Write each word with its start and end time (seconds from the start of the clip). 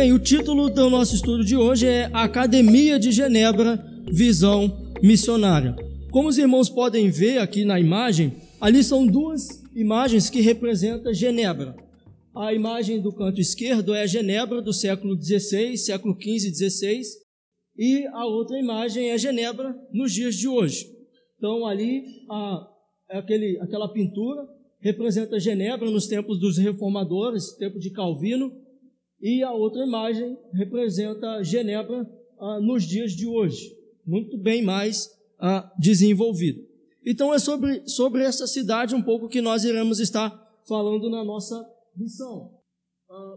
Bem, 0.00 0.12
o 0.12 0.18
título 0.18 0.70
do 0.70 0.88
nosso 0.88 1.14
estudo 1.14 1.44
de 1.44 1.56
hoje 1.56 1.86
é 1.86 2.08
Academia 2.12 2.98
de 2.98 3.12
Genebra, 3.12 3.84
Visão 4.10 4.94
Missionária. 5.02 5.76
Como 6.10 6.28
os 6.28 6.38
irmãos 6.38 6.70
podem 6.70 7.10
ver 7.10 7.38
aqui 7.38 7.64
na 7.64 7.78
imagem, 7.78 8.32
ali 8.60 8.82
são 8.82 9.06
duas 9.06 9.62
imagens 9.74 10.30
que 10.30 10.40
representam 10.40 11.12
Genebra. 11.12 11.76
A 12.34 12.54
imagem 12.54 13.00
do 13.00 13.12
canto 13.12 13.40
esquerdo 13.40 13.92
é 13.92 14.06
Genebra 14.06 14.62
do 14.62 14.72
século 14.72 15.20
XVI, 15.20 15.76
século 15.76 16.16
XV 16.18 16.48
e 16.48 16.70
XVI, 16.70 17.02
e 17.80 18.06
a 18.08 18.26
outra 18.26 18.58
imagem 18.58 19.10
é 19.10 19.16
Genebra 19.16 19.74
nos 19.90 20.12
dias 20.12 20.34
de 20.34 20.46
hoje. 20.46 20.86
Então 21.38 21.66
ali 21.66 22.04
a, 22.28 22.68
aquele, 23.08 23.58
aquela 23.58 23.90
pintura 23.90 24.46
representa 24.80 25.40
Genebra 25.40 25.90
nos 25.90 26.06
tempos 26.06 26.38
dos 26.38 26.58
reformadores, 26.58 27.56
tempo 27.56 27.78
de 27.78 27.90
Calvino, 27.90 28.52
e 29.18 29.42
a 29.42 29.52
outra 29.52 29.82
imagem 29.82 30.36
representa 30.52 31.42
Genebra 31.42 32.06
ah, 32.38 32.60
nos 32.60 32.84
dias 32.84 33.12
de 33.12 33.26
hoje, 33.26 33.74
muito 34.06 34.36
bem 34.36 34.62
mais 34.62 35.08
ah, 35.38 35.72
desenvolvido. 35.78 36.60
Então 37.04 37.32
é 37.32 37.38
sobre, 37.38 37.88
sobre 37.88 38.22
essa 38.22 38.46
cidade 38.46 38.94
um 38.94 39.02
pouco 39.02 39.26
que 39.26 39.40
nós 39.40 39.64
iremos 39.64 40.00
estar 40.00 40.30
falando 40.68 41.08
na 41.08 41.24
nossa 41.24 41.66
lição. 41.96 42.58
Ah, 43.10 43.36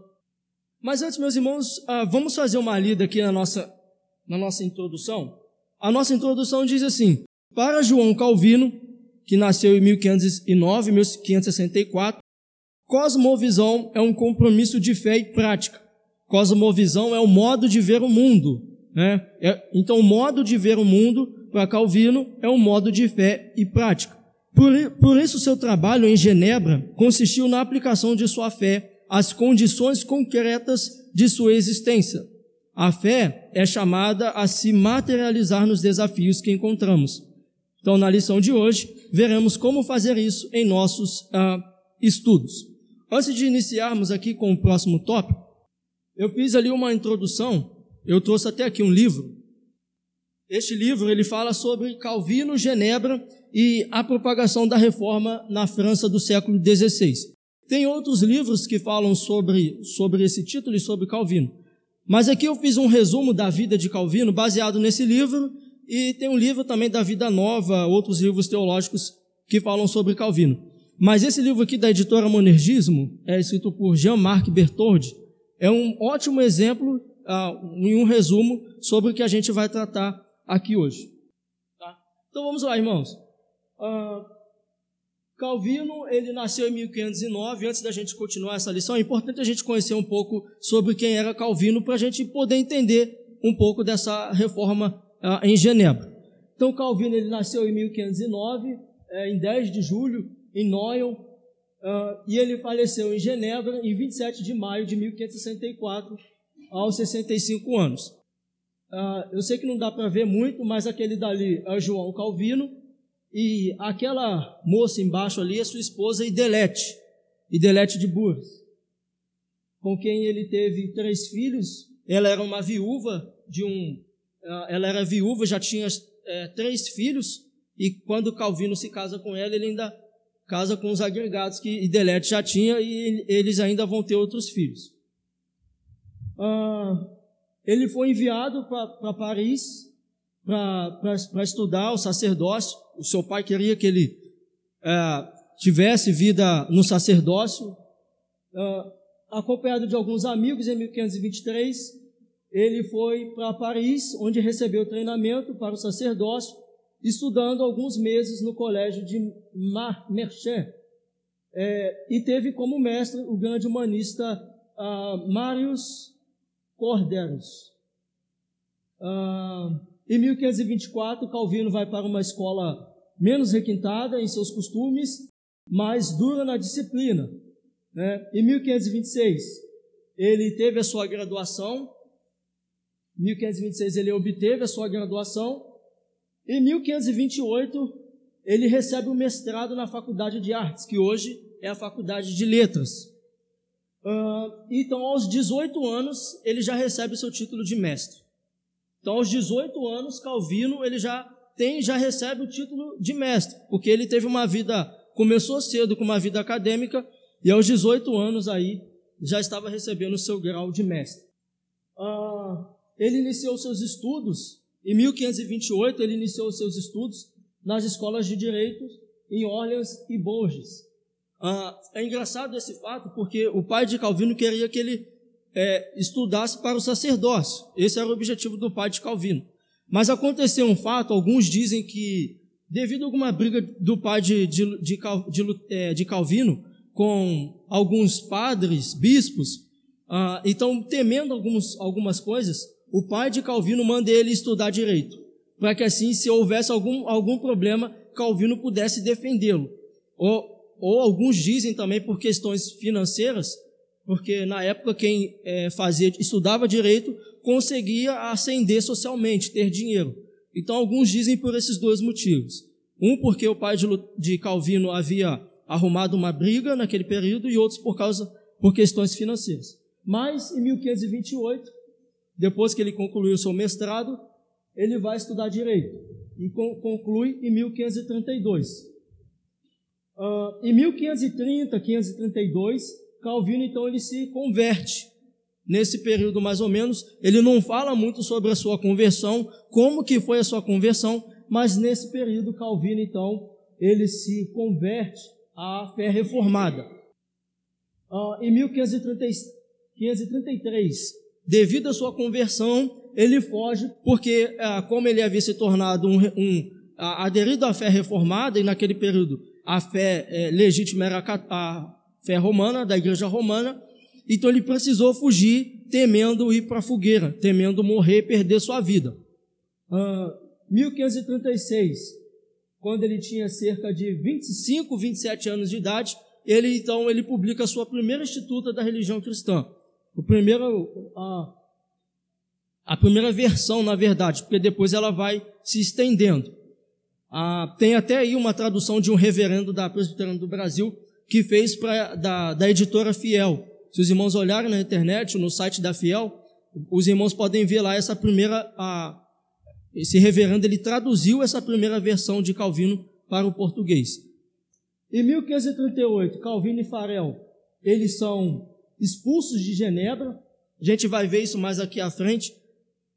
mas 0.82 1.00
antes, 1.00 1.16
meus 1.16 1.34
irmãos, 1.34 1.82
ah, 1.88 2.04
vamos 2.04 2.34
fazer 2.34 2.58
uma 2.58 2.78
lida 2.78 3.04
aqui 3.04 3.22
na 3.22 3.32
nossa, 3.32 3.73
na 4.28 4.38
nossa 4.38 4.64
introdução. 4.64 5.38
A 5.80 5.90
nossa 5.90 6.14
introdução 6.14 6.64
diz 6.64 6.82
assim: 6.82 7.24
Para 7.54 7.82
João 7.82 8.14
Calvino, 8.14 8.72
que 9.26 9.36
nasceu 9.36 9.76
em 9.76 9.80
1509, 9.80 10.92
1564, 10.92 12.22
Cosmovisão 12.86 13.90
é 13.94 14.00
um 14.00 14.12
compromisso 14.12 14.78
de 14.78 14.94
fé 14.94 15.16
e 15.16 15.24
prática. 15.32 15.80
Cosmovisão 16.26 17.14
é 17.14 17.20
o 17.20 17.26
modo 17.26 17.68
de 17.68 17.80
ver 17.80 18.02
o 18.02 18.08
mundo. 18.08 18.62
Né? 18.94 19.26
É, 19.40 19.62
então, 19.74 19.98
o 19.98 20.02
modo 20.02 20.44
de 20.44 20.56
ver 20.56 20.78
o 20.78 20.84
mundo, 20.84 21.26
para 21.50 21.66
Calvino, 21.66 22.26
é 22.42 22.48
um 22.48 22.58
modo 22.58 22.92
de 22.92 23.08
fé 23.08 23.52
e 23.56 23.66
prática. 23.66 24.16
Por, 24.54 24.72
por 25.00 25.20
isso, 25.20 25.38
seu 25.38 25.56
trabalho 25.56 26.06
em 26.06 26.16
Genebra 26.16 26.88
consistiu 26.94 27.48
na 27.48 27.60
aplicação 27.60 28.14
de 28.14 28.28
sua 28.28 28.50
fé 28.50 29.00
às 29.10 29.32
condições 29.32 30.04
concretas 30.04 30.90
de 31.12 31.28
sua 31.28 31.52
existência. 31.52 32.20
A 32.74 32.90
fé 32.90 33.50
é 33.54 33.64
chamada 33.64 34.30
a 34.30 34.46
se 34.48 34.72
materializar 34.72 35.66
nos 35.66 35.80
desafios 35.80 36.40
que 36.40 36.50
encontramos. 36.50 37.22
Então, 37.80 37.96
na 37.96 38.10
lição 38.10 38.40
de 38.40 38.50
hoje, 38.50 38.88
veremos 39.12 39.56
como 39.56 39.82
fazer 39.82 40.18
isso 40.18 40.48
em 40.52 40.64
nossos 40.64 41.28
ah, 41.32 41.58
estudos. 42.02 42.66
Antes 43.12 43.34
de 43.34 43.46
iniciarmos 43.46 44.10
aqui 44.10 44.34
com 44.34 44.52
o 44.52 44.60
próximo 44.60 44.98
tópico, 45.04 45.40
eu 46.16 46.32
fiz 46.32 46.54
ali 46.54 46.70
uma 46.70 46.92
introdução, 46.92 47.76
eu 48.04 48.20
trouxe 48.20 48.48
até 48.48 48.64
aqui 48.64 48.82
um 48.82 48.90
livro. 48.90 49.36
Este 50.48 50.74
livro 50.74 51.10
ele 51.10 51.22
fala 51.22 51.52
sobre 51.52 51.96
Calvino, 51.98 52.56
Genebra 52.56 53.24
e 53.52 53.86
a 53.90 54.02
propagação 54.02 54.66
da 54.66 54.76
reforma 54.76 55.44
na 55.48 55.66
França 55.66 56.08
do 56.08 56.18
século 56.18 56.58
XVI. 56.58 57.12
Tem 57.68 57.86
outros 57.86 58.22
livros 58.22 58.66
que 58.66 58.78
falam 58.78 59.14
sobre, 59.14 59.82
sobre 59.84 60.24
esse 60.24 60.44
título 60.44 60.74
e 60.74 60.80
sobre 60.80 61.06
Calvino. 61.06 61.63
Mas 62.06 62.28
aqui 62.28 62.46
eu 62.46 62.56
fiz 62.56 62.76
um 62.76 62.86
resumo 62.86 63.32
da 63.32 63.48
vida 63.48 63.78
de 63.78 63.88
Calvino 63.88 64.32
baseado 64.32 64.78
nesse 64.78 65.04
livro 65.04 65.50
e 65.88 66.14
tem 66.14 66.28
um 66.28 66.36
livro 66.36 66.64
também 66.64 66.90
da 66.90 67.02
Vida 67.02 67.30
Nova, 67.30 67.86
outros 67.86 68.20
livros 68.20 68.48
teológicos 68.48 69.12
que 69.48 69.60
falam 69.60 69.86
sobre 69.86 70.14
Calvino. 70.14 70.60
Mas 70.98 71.22
esse 71.22 71.40
livro 71.40 71.62
aqui 71.62 71.76
da 71.76 71.90
editora 71.90 72.28
Monergismo, 72.28 73.18
é 73.26 73.40
escrito 73.40 73.72
por 73.72 73.96
Jean-Marc 73.96 74.48
Bertoldi, 74.48 75.14
é 75.58 75.70
um 75.70 75.96
ótimo 76.00 76.40
exemplo 76.40 76.96
uh, 76.96 77.76
em 77.76 77.96
um 77.96 78.04
resumo 78.04 78.60
sobre 78.80 79.10
o 79.10 79.14
que 79.14 79.22
a 79.22 79.28
gente 79.28 79.50
vai 79.50 79.68
tratar 79.68 80.20
aqui 80.46 80.76
hoje. 80.76 81.10
Tá? 81.78 81.96
Então 82.30 82.44
vamos 82.44 82.62
lá, 82.62 82.76
irmãos. 82.76 83.08
Uh, 83.78 84.24
Calvino, 85.36 86.08
ele 86.08 86.32
nasceu 86.32 86.68
em 86.68 86.72
1509. 86.72 87.66
Antes 87.66 87.82
da 87.82 87.90
gente 87.90 88.14
continuar 88.14 88.56
essa 88.56 88.70
lição, 88.70 88.96
é 88.96 89.00
importante 89.00 89.40
a 89.40 89.44
gente 89.44 89.64
conhecer 89.64 89.94
um 89.94 90.02
pouco 90.02 90.44
sobre 90.60 90.94
quem 90.94 91.16
era 91.16 91.34
Calvino 91.34 91.82
para 91.82 91.94
a 91.94 91.98
gente 91.98 92.24
poder 92.24 92.56
entender 92.56 93.18
um 93.42 93.54
pouco 93.54 93.82
dessa 93.82 94.32
reforma 94.32 95.02
uh, 95.22 95.44
em 95.44 95.56
Genebra. 95.56 96.12
Então, 96.54 96.72
Calvino, 96.72 97.14
ele 97.14 97.28
nasceu 97.28 97.68
em 97.68 97.72
1509, 97.72 98.78
é, 99.10 99.30
em 99.30 99.38
10 99.38 99.72
de 99.72 99.82
julho 99.82 100.30
em 100.54 100.68
Noyon, 100.70 101.12
uh, 101.12 102.24
e 102.28 102.38
ele 102.38 102.58
faleceu 102.58 103.12
em 103.12 103.18
Genebra 103.18 103.80
em 103.82 103.94
27 103.94 104.42
de 104.42 104.54
maio 104.54 104.86
de 104.86 104.96
1564, 104.96 106.16
aos 106.70 106.96
65 106.96 107.76
anos. 107.78 108.08
Uh, 108.92 109.28
eu 109.32 109.42
sei 109.42 109.58
que 109.58 109.66
não 109.66 109.76
dá 109.76 109.90
para 109.90 110.08
ver 110.08 110.24
muito, 110.24 110.64
mas 110.64 110.86
aquele 110.86 111.16
dali 111.16 111.62
é 111.66 111.80
João 111.80 112.12
Calvino, 112.12 112.70
e 113.34 113.74
aquela 113.80 114.62
moça 114.64 115.02
embaixo 115.02 115.40
ali 115.40 115.58
é 115.58 115.64
sua 115.64 115.80
esposa 115.80 116.24
Idelete, 116.24 116.84
Idelete 117.50 117.98
de 117.98 118.06
Bourges, 118.06 118.46
com 119.80 119.98
quem 119.98 120.24
ele 120.24 120.48
teve 120.48 120.92
três 120.92 121.26
filhos. 121.28 121.88
Ela 122.06 122.28
era 122.28 122.40
uma 122.40 122.62
viúva 122.62 123.34
de 123.48 123.64
um, 123.64 124.00
uh, 124.44 124.66
ela 124.68 124.86
era 124.86 125.04
viúva, 125.04 125.44
já 125.44 125.58
tinha 125.58 125.88
é, 126.26 126.48
três 126.48 126.90
filhos, 126.90 127.40
e 127.76 127.90
quando 128.06 128.34
Calvino 128.34 128.76
se 128.76 128.88
casa 128.88 129.18
com 129.18 129.34
ela, 129.34 129.54
ele 129.54 129.66
ainda 129.66 129.92
casa 130.46 130.76
com 130.76 130.92
os 130.92 131.00
agregados 131.00 131.58
que 131.58 131.84
Idelete 131.84 132.30
já 132.30 132.42
tinha 132.42 132.78
e 132.80 133.24
eles 133.26 133.58
ainda 133.58 133.84
vão 133.84 134.04
ter 134.04 134.14
outros 134.14 134.50
filhos. 134.50 134.94
Ah, 136.38 136.94
ele 137.64 137.88
foi 137.88 138.10
enviado 138.10 138.68
para 138.68 139.14
Paris 139.14 139.92
para 140.44 141.42
estudar 141.42 141.92
o 141.92 141.98
sacerdócio. 141.98 142.78
O 142.98 143.04
seu 143.04 143.22
pai 143.22 143.42
queria 143.42 143.76
que 143.76 143.86
ele 143.86 144.16
é, 144.82 145.28
tivesse 145.58 146.12
vida 146.12 146.66
no 146.70 146.82
sacerdócio. 146.82 147.76
Ah, 148.54 148.92
acompanhado 149.32 149.86
de 149.86 149.94
alguns 149.94 150.24
amigos, 150.24 150.68
em 150.68 150.76
1523, 150.76 151.76
ele 152.52 152.84
foi 152.84 153.30
para 153.34 153.54
Paris, 153.54 154.14
onde 154.20 154.40
recebeu 154.40 154.88
treinamento 154.88 155.54
para 155.56 155.74
o 155.74 155.76
sacerdócio 155.76 156.64
estudando 157.04 157.62
alguns 157.62 157.98
meses 157.98 158.42
no 158.42 158.54
colégio 158.54 159.04
de 159.04 159.30
Marchand, 160.08 160.72
é, 161.54 162.06
e 162.10 162.20
teve 162.22 162.52
como 162.52 162.78
mestre 162.78 163.20
o 163.20 163.36
grande 163.36 163.66
humanista 163.66 164.24
uh, 164.76 165.32
Marius 165.32 166.12
Corderus. 166.76 167.72
Uh, 168.98 169.93
em 170.08 170.18
1524, 170.18 171.30
Calvino 171.30 171.70
vai 171.70 171.88
para 171.88 172.06
uma 172.06 172.20
escola 172.20 172.92
menos 173.18 173.52
requintada 173.52 174.20
em 174.20 174.26
seus 174.26 174.50
costumes, 174.50 175.32
mais 175.66 176.16
dura 176.16 176.44
na 176.44 176.56
disciplina. 176.56 177.28
Né? 177.94 178.30
Em 178.34 178.44
1526, 178.44 179.42
ele 180.16 180.56
teve 180.56 180.78
a 180.80 180.84
sua 180.84 181.06
graduação. 181.06 181.90
Em 183.18 183.24
1526, 183.24 183.96
ele 183.96 184.12
obteve 184.12 184.64
a 184.64 184.68
sua 184.68 184.88
graduação 184.88 185.74
em 186.46 186.62
1528, 186.62 188.04
ele 188.44 188.66
recebe 188.66 189.08
o 189.08 189.14
mestrado 189.14 189.74
na 189.74 189.86
Faculdade 189.86 190.40
de 190.40 190.52
Artes, 190.52 190.84
que 190.84 190.98
hoje 190.98 191.40
é 191.62 191.68
a 191.68 191.74
Faculdade 191.74 192.36
de 192.36 192.44
Letras. 192.44 193.06
Uh, 194.04 194.52
então, 194.70 195.00
aos 195.00 195.26
18 195.26 195.86
anos, 195.86 196.38
ele 196.44 196.60
já 196.60 196.74
recebe 196.74 197.14
o 197.14 197.16
seu 197.16 197.30
título 197.30 197.64
de 197.64 197.74
mestre. 197.74 198.20
Então, 199.04 199.18
aos 199.18 199.28
18 199.28 199.86
anos, 199.86 200.18
Calvino 200.18 200.82
ele 200.82 200.98
já 200.98 201.24
tem, 201.58 201.82
já 201.82 201.94
recebe 201.94 202.40
o 202.40 202.48
título 202.48 202.96
de 202.98 203.12
mestre, 203.12 203.54
porque 203.68 203.90
ele 203.90 204.06
teve 204.06 204.24
uma 204.24 204.46
vida, 204.46 204.82
começou 205.14 205.60
cedo 205.60 205.94
com 205.94 206.02
uma 206.02 206.18
vida 206.18 206.40
acadêmica 206.40 207.06
e 207.44 207.50
aos 207.50 207.66
18 207.66 208.16
anos 208.16 208.48
aí 208.48 208.80
já 209.20 209.38
estava 209.38 209.68
recebendo 209.68 210.14
o 210.14 210.18
seu 210.18 210.40
grau 210.40 210.72
de 210.72 210.82
mestre. 210.82 211.22
Uh, 211.98 212.64
ele 212.98 213.18
iniciou 213.18 213.58
seus 213.58 213.82
estudos 213.82 214.62
em 214.82 214.94
1528, 214.94 216.02
ele 216.02 216.14
iniciou 216.14 216.50
seus 216.50 216.74
estudos 216.74 217.30
nas 217.62 217.84
escolas 217.84 218.26
de 218.26 218.36
direito 218.36 218.86
em 219.30 219.44
Orleans 219.44 219.90
e 220.08 220.16
Bourges. 220.16 220.82
Ah, 221.38 221.78
é 221.92 222.02
engraçado 222.02 222.56
esse 222.56 222.80
fato 222.80 223.10
porque 223.14 223.48
o 223.48 223.62
pai 223.62 223.84
de 223.84 223.98
Calvino 223.98 224.34
queria 224.34 224.66
que 224.66 224.78
ele 224.78 225.06
é, 225.54 225.98
estudasse 225.98 226.60
para 226.60 226.76
o 226.76 226.80
sacerdócio. 226.80 227.66
Esse 227.76 227.98
era 227.98 228.08
o 228.08 228.12
objetivo 228.12 228.56
do 228.56 228.70
pai 228.70 228.90
de 228.90 229.00
Calvino. 229.00 229.44
Mas 229.88 230.10
aconteceu 230.10 230.66
um 230.66 230.76
fato, 230.76 231.12
alguns 231.12 231.46
dizem 231.46 231.86
que, 231.86 232.40
devido 232.68 233.02
a 233.02 233.04
alguma 233.06 233.30
briga 233.30 233.62
do 233.80 233.96
pai 233.96 234.20
de, 234.20 234.46
de, 234.46 234.78
de, 234.80 234.98
de 235.30 236.02
é, 236.02 236.04
Calvino 236.04 236.64
com 236.92 237.64
alguns 237.68 238.20
padres, 238.20 238.94
bispos, 238.94 239.60
ah, 240.08 240.40
então 240.44 240.82
temendo 240.82 241.34
alguns, 241.34 241.78
algumas 241.80 242.20
coisas, 242.20 242.62
o 242.92 243.06
pai 243.06 243.30
de 243.30 243.42
Calvino 243.42 243.84
manda 243.84 244.10
ele 244.10 244.30
estudar 244.30 244.70
direito. 244.70 245.16
para 245.58 245.74
que 245.74 245.82
assim, 245.82 246.12
se 246.12 246.30
houvesse 246.30 246.70
algum, 246.70 247.08
algum 247.08 247.38
problema, 247.38 247.94
Calvino 248.14 248.58
pudesse 248.58 249.02
defendê-lo. 249.02 249.68
Ou, 250.16 250.44
ou 250.78 251.00
alguns 251.00 251.36
dizem 251.36 251.74
também 251.74 252.00
por 252.00 252.18
questões 252.18 252.72
financeiras, 252.72 253.56
porque 254.06 254.44
na 254.44 254.62
época 254.62 254.94
quem 254.94 255.38
é, 255.44 255.70
fazia, 255.70 256.12
estudava 256.18 256.68
direito 256.68 257.16
conseguia 257.42 258.30
ascender 258.30 258.82
socialmente, 258.82 259.52
ter 259.52 259.70
dinheiro. 259.70 260.14
Então 260.54 260.76
alguns 260.76 261.08
dizem 261.08 261.36
por 261.36 261.54
esses 261.54 261.78
dois 261.78 262.00
motivos. 262.00 262.62
Um 263.00 263.18
porque 263.20 263.46
o 263.46 263.56
pai 263.56 263.76
de, 263.76 263.86
de 264.18 264.38
Calvino 264.38 264.90
havia 264.90 265.40
arrumado 265.66 266.16
uma 266.16 266.32
briga 266.32 266.76
naquele 266.76 267.04
período 267.04 267.48
e 267.48 267.58
outros 267.58 267.78
por 267.78 267.96
causa 267.96 268.30
por 268.60 268.72
questões 268.72 269.14
financeiras. 269.14 269.78
Mas 270.04 270.52
em 270.52 270.62
1528, 270.62 271.70
depois 272.36 272.74
que 272.74 272.82
ele 272.82 272.92
concluiu 272.92 273.36
seu 273.38 273.52
mestrado, 273.52 274.18
ele 274.76 274.98
vai 274.98 275.16
estudar 275.16 275.48
direito 275.48 275.96
e 276.38 276.48
conclui 276.50 277.38
em 277.42 277.50
1532. 277.50 278.94
Uh, 280.16 280.66
em 280.66 280.72
1530, 280.72 281.76
1532, 281.76 283.03
Calvino 283.24 283.64
então 283.64 283.88
ele 283.88 283.98
se 283.98 284.26
converte. 284.26 285.08
Nesse 285.66 286.02
período 286.02 286.42
mais 286.42 286.60
ou 286.60 286.68
menos, 286.68 287.02
ele 287.22 287.40
não 287.40 287.62
fala 287.62 287.96
muito 287.96 288.22
sobre 288.22 288.50
a 288.50 288.54
sua 288.54 288.78
conversão, 288.78 289.50
como 289.70 290.04
que 290.04 290.20
foi 290.20 290.38
a 290.38 290.44
sua 290.44 290.60
conversão, 290.60 291.24
mas 291.48 291.78
nesse 291.78 292.12
período 292.12 292.52
Calvino 292.52 293.00
então 293.00 293.48
ele 293.80 294.06
se 294.06 294.52
converte 294.52 295.22
à 295.56 295.90
fé 295.96 296.10
reformada. 296.10 296.86
Uh, 298.10 298.34
em 298.42 298.50
1533, 298.52 301.14
devido 301.46 301.88
à 301.88 301.94
sua 301.94 302.14
conversão, 302.14 303.10
ele 303.16 303.40
foge, 303.40 303.90
porque 304.04 304.54
uh, 304.60 304.86
como 304.86 305.08
ele 305.08 305.22
havia 305.22 305.40
se 305.40 305.54
tornado 305.54 306.06
um, 306.06 306.18
um 306.18 306.70
aderido 306.98 307.64
à 307.64 307.72
fé 307.72 307.88
reformada, 307.88 308.60
e 308.60 308.62
naquele 308.62 308.94
período 308.94 309.40
a 309.64 309.80
fé 309.80 310.26
é, 310.28 310.50
legítima 310.50 311.06
era 311.06 311.24
a 311.48 312.03
fé 312.24 312.36
romana, 312.36 312.84
da 312.84 312.96
igreja 312.96 313.26
romana, 313.26 313.80
então 314.28 314.48
ele 314.48 314.62
precisou 314.62 315.12
fugir, 315.14 315.86
temendo 315.90 316.52
ir 316.52 316.62
para 316.62 316.78
a 316.78 316.82
fogueira, 316.82 317.30
temendo 317.30 317.84
morrer 317.84 318.18
e 318.18 318.22
perder 318.22 318.60
sua 318.60 318.80
vida. 318.80 319.16
Uh, 319.90 320.32
1536, 320.70 321.98
quando 322.80 323.04
ele 323.04 323.18
tinha 323.18 323.48
cerca 323.48 323.92
de 323.92 324.12
25, 324.14 324.96
27 324.96 325.48
anos 325.50 325.70
de 325.70 325.76
idade, 325.76 326.16
ele 326.44 326.78
então 326.78 327.10
ele 327.10 327.22
publica 327.22 327.64
a 327.64 327.66
sua 327.66 327.86
primeira 327.86 328.22
instituta 328.22 328.72
da 328.72 328.82
religião 328.82 329.20
cristã. 329.20 329.66
O 330.16 330.22
primeiro, 330.22 331.12
a, 331.16 331.54
a 332.86 332.96
primeira 332.96 333.30
versão, 333.30 333.82
na 333.82 333.94
verdade, 333.94 334.42
porque 334.42 334.58
depois 334.58 334.92
ela 334.92 335.10
vai 335.10 335.44
se 335.62 335.80
estendendo. 335.80 336.54
Ah, 337.30 337.74
tem 337.78 337.94
até 337.94 338.16
aí 338.18 338.34
uma 338.34 338.54
tradução 338.54 339.00
de 339.00 339.10
um 339.10 339.16
reverendo 339.16 339.72
da 339.72 339.90
Presbiteriana 339.90 340.38
do 340.38 340.46
Brasil 340.46 340.96
que 341.34 341.42
fez 341.42 341.74
pra, 341.74 342.14
da, 342.14 342.54
da 342.54 342.70
editora 342.70 343.12
Fiel. 343.12 343.66
Se 343.90 344.00
os 344.00 344.08
irmãos 344.08 344.36
olharem 344.36 344.70
na 344.70 344.80
internet, 344.80 345.36
no 345.36 345.50
site 345.50 345.80
da 345.80 345.92
Fiel, 345.92 346.32
os 346.88 347.08
irmãos 347.08 347.34
podem 347.34 347.66
ver 347.66 347.80
lá 347.80 347.96
essa 347.96 348.14
primeira, 348.14 348.72
a, 348.78 349.20
esse 349.92 350.16
reverendo, 350.20 350.64
ele 350.64 350.78
traduziu 350.78 351.42
essa 351.42 351.60
primeira 351.60 351.98
versão 351.98 352.40
de 352.40 352.54
Calvino 352.54 353.04
para 353.28 353.44
o 353.44 353.52
português. 353.52 354.10
Em 355.12 355.24
1538, 355.24 356.38
Calvino 356.38 356.80
e 356.80 356.84
Farel, 356.84 357.34
eles 357.82 358.16
são 358.16 358.68
expulsos 359.00 359.60
de 359.60 359.74
Genebra. 359.74 360.38
A 360.80 360.84
gente 360.84 361.08
vai 361.08 361.26
ver 361.26 361.42
isso 361.42 361.58
mais 361.58 361.80
aqui 361.80 362.00
à 362.00 362.12
frente. 362.12 362.54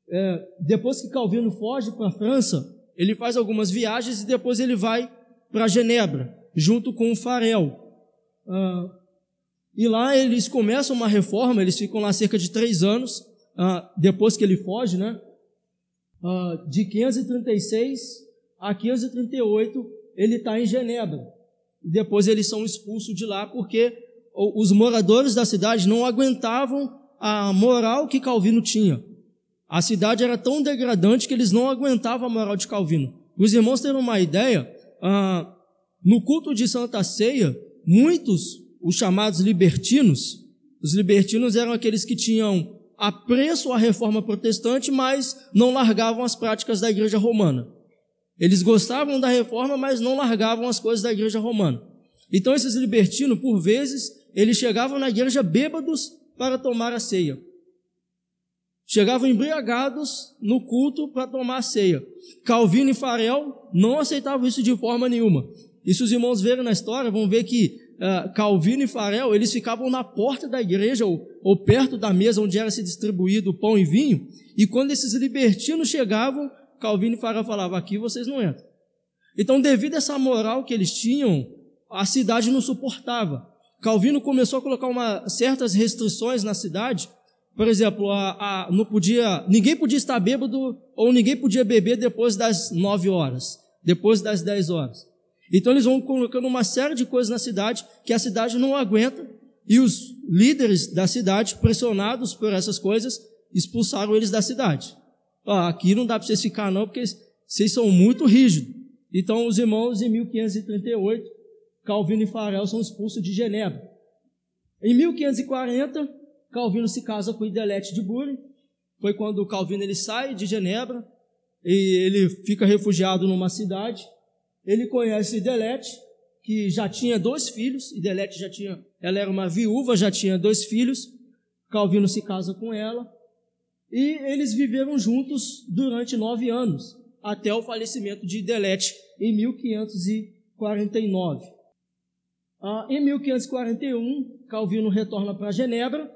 É, 0.09 0.43
depois 0.59 1.03
que 1.03 1.09
Calvino 1.09 1.51
foge 1.51 1.91
para 1.91 2.07
a 2.07 2.13
França, 2.13 2.65
ele 2.95 3.13
faz 3.13 3.37
algumas 3.37 3.69
viagens 3.69 4.23
e 4.23 4.25
depois 4.25 4.59
ele 4.59 4.75
vai 4.75 5.07
para 5.51 5.67
Genebra, 5.67 6.35
junto 6.55 6.91
com 6.91 7.11
o 7.11 7.15
Farel. 7.15 7.83
Ah, 8.47 8.89
e 9.75 9.87
lá 9.87 10.17
eles 10.17 10.47
começam 10.47 10.95
uma 10.95 11.07
reforma, 11.07 11.61
eles 11.61 11.77
ficam 11.77 12.01
lá 12.01 12.11
cerca 12.11 12.37
de 12.37 12.49
três 12.49 12.81
anos, 12.81 13.23
ah, 13.57 13.91
depois 13.97 14.35
que 14.35 14.43
ele 14.43 14.57
foge, 14.57 14.97
né? 14.97 15.19
Ah, 16.23 16.63
de 16.67 16.85
536 16.85 17.99
a 18.59 18.73
538, 18.73 19.85
ele 20.15 20.35
está 20.37 20.59
em 20.59 20.65
Genebra. 20.65 21.23
Depois 21.83 22.27
eles 22.27 22.49
são 22.49 22.65
expulsos 22.65 23.13
de 23.13 23.25
lá 23.25 23.45
porque 23.45 23.95
os 24.33 24.71
moradores 24.71 25.33
da 25.33 25.45
cidade 25.45 25.87
não 25.87 26.05
aguentavam 26.05 26.91
a 27.19 27.51
moral 27.53 28.07
que 28.07 28.19
Calvino 28.19 28.61
tinha. 28.61 29.03
A 29.67 29.81
cidade 29.81 30.23
era 30.23 30.37
tão 30.37 30.61
degradante 30.61 31.27
que 31.27 31.33
eles 31.33 31.51
não 31.51 31.69
aguentavam 31.69 32.27
a 32.27 32.29
moral 32.29 32.55
de 32.55 32.67
Calvino. 32.67 33.13
Os 33.37 33.53
irmãos 33.53 33.81
terem 33.81 33.97
uma 33.99 34.19
ideia, 34.19 34.71
no 36.03 36.21
culto 36.21 36.53
de 36.53 36.67
Santa 36.67 37.03
Ceia, 37.03 37.55
muitos, 37.87 38.61
os 38.81 38.95
chamados 38.95 39.39
libertinos, 39.39 40.45
os 40.83 40.93
libertinos 40.93 41.55
eram 41.55 41.71
aqueles 41.71 42.03
que 42.03 42.15
tinham 42.15 42.77
apreço 42.97 43.71
à 43.71 43.77
reforma 43.77 44.21
protestante, 44.21 44.91
mas 44.91 45.37
não 45.53 45.71
largavam 45.71 46.23
as 46.23 46.35
práticas 46.35 46.81
da 46.81 46.89
igreja 46.89 47.17
romana. 47.17 47.67
Eles 48.37 48.61
gostavam 48.61 49.19
da 49.19 49.29
reforma, 49.29 49.77
mas 49.77 49.99
não 49.99 50.17
largavam 50.17 50.67
as 50.67 50.79
coisas 50.79 51.01
da 51.01 51.11
igreja 51.11 51.39
romana. 51.39 51.81
Então 52.31 52.53
esses 52.53 52.75
libertinos, 52.75 53.39
por 53.39 53.59
vezes, 53.59 54.11
eles 54.35 54.57
chegavam 54.57 54.99
na 54.99 55.09
igreja 55.09 55.41
bêbados 55.41 56.11
para 56.37 56.57
tomar 56.57 56.91
a 56.93 56.99
ceia. 56.99 57.39
Chegavam 58.85 59.27
embriagados 59.27 60.35
no 60.39 60.61
culto 60.61 61.09
para 61.09 61.27
tomar 61.27 61.57
a 61.57 61.61
ceia. 61.61 62.05
Calvino 62.45 62.91
e 62.91 62.93
Farel 62.93 63.69
não 63.73 63.99
aceitavam 63.99 64.47
isso 64.47 64.63
de 64.63 64.75
forma 64.77 65.09
nenhuma. 65.09 65.47
E 65.87 65.93
se 65.93 66.03
os 66.03 66.11
irmãos 66.11 66.41
verem 66.41 66.65
na 66.65 66.71
história, 66.71 67.09
vão 67.09 67.29
ver 67.29 67.45
que 67.45 67.77
uh, 67.95 68.33
Calvino 68.33 68.83
e 68.83 68.87
Farel, 68.87 69.33
eles 69.33 69.53
ficavam 69.53 69.89
na 69.89 70.03
porta 70.03 70.45
da 70.45 70.61
igreja 70.61 71.05
ou, 71.05 71.25
ou 71.41 71.63
perto 71.63 71.97
da 71.97 72.11
mesa 72.11 72.41
onde 72.41 72.59
era 72.59 72.69
se 72.69 72.83
distribuído 72.83 73.53
pão 73.53 73.77
e 73.77 73.85
vinho, 73.85 74.27
e 74.57 74.67
quando 74.67 74.91
esses 74.91 75.13
libertinos 75.13 75.87
chegavam, 75.87 76.51
Calvino 76.81 77.15
e 77.15 77.19
Farel 77.19 77.45
falavam, 77.45 77.77
aqui 77.77 77.97
vocês 77.97 78.27
não 78.27 78.43
entram. 78.43 78.67
Então, 79.39 79.61
devido 79.61 79.93
a 79.93 79.97
essa 79.97 80.19
moral 80.19 80.65
que 80.65 80.73
eles 80.73 80.91
tinham, 80.91 81.47
a 81.89 82.05
cidade 82.05 82.51
não 82.51 82.59
suportava. 82.59 83.47
Calvino 83.81 84.19
começou 84.19 84.59
a 84.59 84.61
colocar 84.61 84.87
uma, 84.87 85.29
certas 85.29 85.73
restrições 85.73 86.43
na 86.43 86.53
cidade, 86.53 87.07
por 87.55 87.67
exemplo, 87.67 88.11
a, 88.11 88.65
a, 88.65 88.71
não 88.71 88.83
podia, 88.83 89.45
ninguém 89.47 89.75
podia 89.75 89.97
estar 89.97 90.19
bêbado 90.19 90.77
ou 90.97 91.13
ninguém 91.13 91.37
podia 91.37 91.63
beber 91.63 91.95
depois 91.95 92.35
das 92.35 92.71
nove 92.71 93.07
horas, 93.07 93.57
depois 93.81 94.21
das 94.21 94.41
dez 94.41 94.69
horas. 94.69 95.07
Então 95.51 95.71
eles 95.71 95.85
vão 95.85 96.01
colocando 96.01 96.47
uma 96.47 96.63
série 96.63 96.95
de 96.95 97.05
coisas 97.05 97.29
na 97.29 97.39
cidade 97.39 97.85
que 98.03 98.13
a 98.13 98.19
cidade 98.19 98.57
não 98.57 98.75
aguenta 98.75 99.27
e 99.67 99.79
os 99.79 100.15
líderes 100.27 100.93
da 100.93 101.07
cidade, 101.07 101.55
pressionados 101.55 102.33
por 102.33 102.53
essas 102.53 102.79
coisas, 102.79 103.19
expulsaram 103.53 104.15
eles 104.15 104.31
da 104.31 104.41
cidade. 104.41 104.95
Ah, 105.45 105.67
aqui 105.67 105.93
não 105.93 106.05
dá 106.05 106.17
para 106.17 106.25
vocês 106.25 106.41
ficar 106.41 106.71
não, 106.71 106.85
porque 106.85 107.03
vocês 107.45 107.73
são 107.73 107.89
muito 107.89 108.25
rígidos. 108.25 108.75
Então 109.13 109.45
os 109.47 109.57
irmãos 109.57 110.01
em 110.01 110.09
1538, 110.09 111.23
Calvino 111.83 112.23
e 112.23 112.27
Farel 112.27 112.65
são 112.67 112.81
expulsos 112.81 113.21
de 113.21 113.31
Genebra. 113.33 113.81
Em 114.83 114.93
1540, 114.93 116.07
Calvino 116.51 116.87
se 116.87 117.03
casa 117.03 117.33
com 117.33 117.45
Idelete 117.45 117.93
de 117.93 118.01
Bure. 118.01 118.37
Foi 118.99 119.13
quando 119.13 119.45
Calvino 119.47 119.83
ele 119.83 119.95
sai 119.95 120.35
de 120.35 120.45
Genebra 120.45 121.05
e 121.63 122.05
ele 122.05 122.29
fica 122.45 122.65
refugiado 122.65 123.27
numa 123.27 123.49
cidade 123.49 124.03
ele 124.67 124.85
conhece 124.87 125.37
Idelete, 125.37 125.89
que 126.43 126.69
já 126.69 126.89
tinha 126.89 127.17
dois 127.17 127.47
filhos, 127.49 127.93
Idelete 127.93 128.37
já 128.37 128.49
tinha, 128.49 128.85
ela 129.01 129.17
era 129.17 129.31
uma 129.31 129.47
viúva, 129.47 129.95
já 129.95 130.11
tinha 130.11 130.37
dois 130.37 130.65
filhos, 130.65 131.07
Calvino 131.69 132.05
se 132.07 132.21
casa 132.21 132.53
com 132.53 132.73
ela, 132.73 133.09
e 133.89 134.19
eles 134.29 134.53
viveram 134.53 134.99
juntos 134.99 135.65
durante 135.69 136.17
nove 136.17 136.49
anos, 136.49 136.97
até 137.23 137.53
o 137.53 137.63
falecimento 137.63 138.27
de 138.27 138.39
Idelete 138.39 138.93
em 139.19 139.33
1549. 139.35 141.45
Ah, 142.61 142.85
em 142.89 143.01
1541, 143.03 144.45
Calvino 144.49 144.89
retorna 144.89 145.33
para 145.33 145.51
Genebra. 145.51 146.11